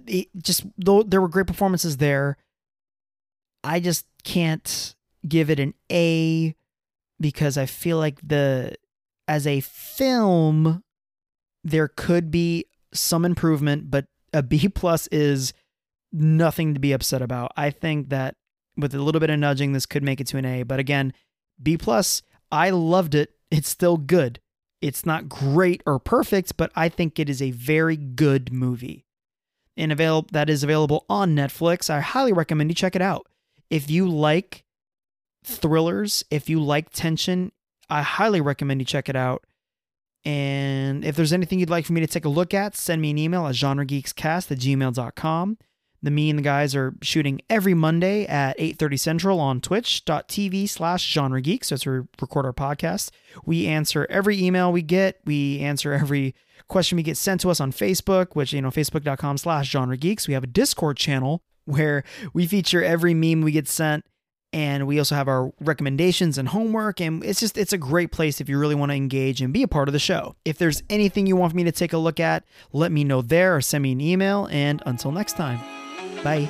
it 0.07 0.29
uh, 0.35 0.38
just 0.42 0.64
though 0.79 1.03
there 1.03 1.20
were 1.20 1.29
great 1.29 1.47
performances 1.47 1.99
there, 1.99 2.37
I 3.62 3.81
just 3.81 4.07
can't 4.25 4.94
give 5.26 5.50
it 5.50 5.60
an 5.60 5.74
A 5.90 6.54
because 7.20 7.56
I 7.56 7.66
feel 7.66 7.98
like 7.98 8.20
the 8.26 8.74
as 9.26 9.46
a 9.46 9.60
film 9.60 10.82
there 11.62 11.88
could 11.88 12.30
be 12.30 12.66
some 12.92 13.24
improvement, 13.24 13.90
but 13.90 14.06
a 14.32 14.42
B 14.42 14.68
plus 14.74 15.06
is 15.08 15.52
nothing 16.12 16.74
to 16.74 16.80
be 16.80 16.92
upset 16.92 17.22
about. 17.22 17.52
I 17.56 17.70
think 17.70 18.10
that 18.10 18.37
with 18.76 18.94
a 18.94 19.02
little 19.02 19.20
bit 19.20 19.30
of 19.30 19.38
nudging, 19.38 19.72
this 19.72 19.87
could 19.87 20.02
make 20.02 20.20
it 20.20 20.26
to 20.28 20.37
an 20.37 20.44
A. 20.44 20.62
But 20.62 20.78
again, 20.78 21.12
B 21.62 21.76
plus, 21.76 22.22
I 22.52 22.70
loved 22.70 23.14
it. 23.14 23.30
It's 23.50 23.68
still 23.68 23.96
good. 23.96 24.40
It's 24.80 25.06
not 25.06 25.28
great 25.28 25.82
or 25.87 25.98
perfect, 25.98 26.56
but 26.56 26.70
I 26.74 26.88
think 26.88 27.18
it 27.18 27.30
is 27.30 27.40
a 27.40 27.52
very 27.52 27.96
good 27.96 28.52
movie. 28.52 29.06
And 29.76 29.90
avail- 29.90 30.26
that 30.32 30.50
is 30.50 30.62
available 30.62 31.06
on 31.08 31.34
Netflix. 31.34 31.88
I 31.88 32.00
highly 32.00 32.32
recommend 32.32 32.70
you 32.70 32.74
check 32.74 32.94
it 32.94 33.02
out. 33.02 33.26
If 33.70 33.90
you 33.90 34.08
like 34.08 34.63
thrillers, 35.44 36.24
if 36.30 36.48
you 36.48 36.62
like 36.62 36.90
tension, 36.90 37.52
I 37.88 38.02
highly 38.02 38.40
recommend 38.40 38.80
you 38.80 38.85
check 38.85 39.09
it 39.09 39.16
out. 39.16 39.44
And 40.24 41.04
if 41.04 41.16
there's 41.16 41.35
anything 41.35 41.61
you'd 41.61 41.70
like 41.70 41.85
for 41.85 41.92
me 41.92 42.00
to 42.00 42.07
take 42.07 42.24
a 42.24 42.30
look 42.30 42.54
at, 42.54 42.74
send 42.74 43.02
me 43.02 43.11
an 43.11 43.18
email 43.18 43.46
at 43.46 43.54
genregeekscast 43.54 44.50
at 44.50 44.59
gmail.com. 44.59 45.59
The 46.02 46.11
me 46.11 46.28
and 46.28 46.38
the 46.38 46.42
guys 46.42 46.74
are 46.74 46.94
shooting 47.02 47.40
every 47.48 47.72
Monday 47.72 48.26
at 48.26 48.59
8.30 48.59 49.00
Central 49.00 49.40
on 49.40 49.61
twitch.tv 49.61 50.68
slash 50.68 51.14
genregeeks. 51.14 51.68
That's 51.68 51.87
where 51.87 52.02
we 52.02 52.09
record 52.20 52.44
our 52.44 52.52
podcast. 52.52 53.11
We 53.46 53.66
answer 53.66 54.07
every 54.11 54.42
email 54.42 54.70
we 54.70 54.83
get. 54.83 55.20
We 55.24 55.61
answer 55.61 55.94
every 55.94 56.35
question 56.68 56.96
we 56.96 57.02
get 57.02 57.16
sent 57.16 57.40
to 57.42 57.50
us 57.50 57.61
on 57.61 57.72
Facebook, 57.72 58.35
which, 58.35 58.52
you 58.52 58.61
know, 58.61 58.70
facebook.com 58.70 59.38
slash 59.38 59.70
genre 59.70 59.96
geeks. 59.96 60.28
We 60.28 60.35
have 60.35 60.44
a 60.44 60.48
Discord 60.48 60.98
channel 60.98 61.42
where 61.64 62.04
we 62.35 62.46
feature 62.46 62.85
every 62.85 63.14
meme 63.14 63.40
we 63.40 63.52
get 63.52 63.68
sent 63.68 64.04
and 64.55 64.87
we 64.87 65.01
also 65.01 65.17
have 65.17 65.27
our 65.27 65.53
recommendations 65.61 66.38
and 66.38 66.49
homework 66.49 67.01
and 67.01 67.25
it's 67.25 67.40
just 67.40 67.59
it's 67.59 67.73
a 67.73 67.79
great 67.79 68.12
place 68.12 68.40
if 68.40 68.49
you 68.49 68.57
really 68.57 68.77
want 68.77 68.90
to 68.90 68.97
engage 68.97 69.43
and 69.43 69.53
be 69.53 69.64
a 69.64 69.69
part 69.69 69.88
of 69.88 69.93
the 69.93 69.99
show. 69.99 70.37
If 70.45 70.59
there's 70.59 70.81
anything 70.88 71.27
you 71.27 71.35
want 71.35 71.55
me 71.55 71.64
to 71.64 71.73
take 71.73 71.93
a 71.93 71.99
look 71.99 72.21
at 72.21 72.45
let 72.73 72.93
me 72.93 73.03
know 73.03 73.21
there 73.21 73.57
or 73.57 73.61
send 73.61 73.83
me 73.83 73.93
an 73.93 74.01
email 74.01 74.47
and 74.53 74.81
until 74.87 75.11
next 75.11 75.37
time 75.37 75.59
bye 76.23 76.49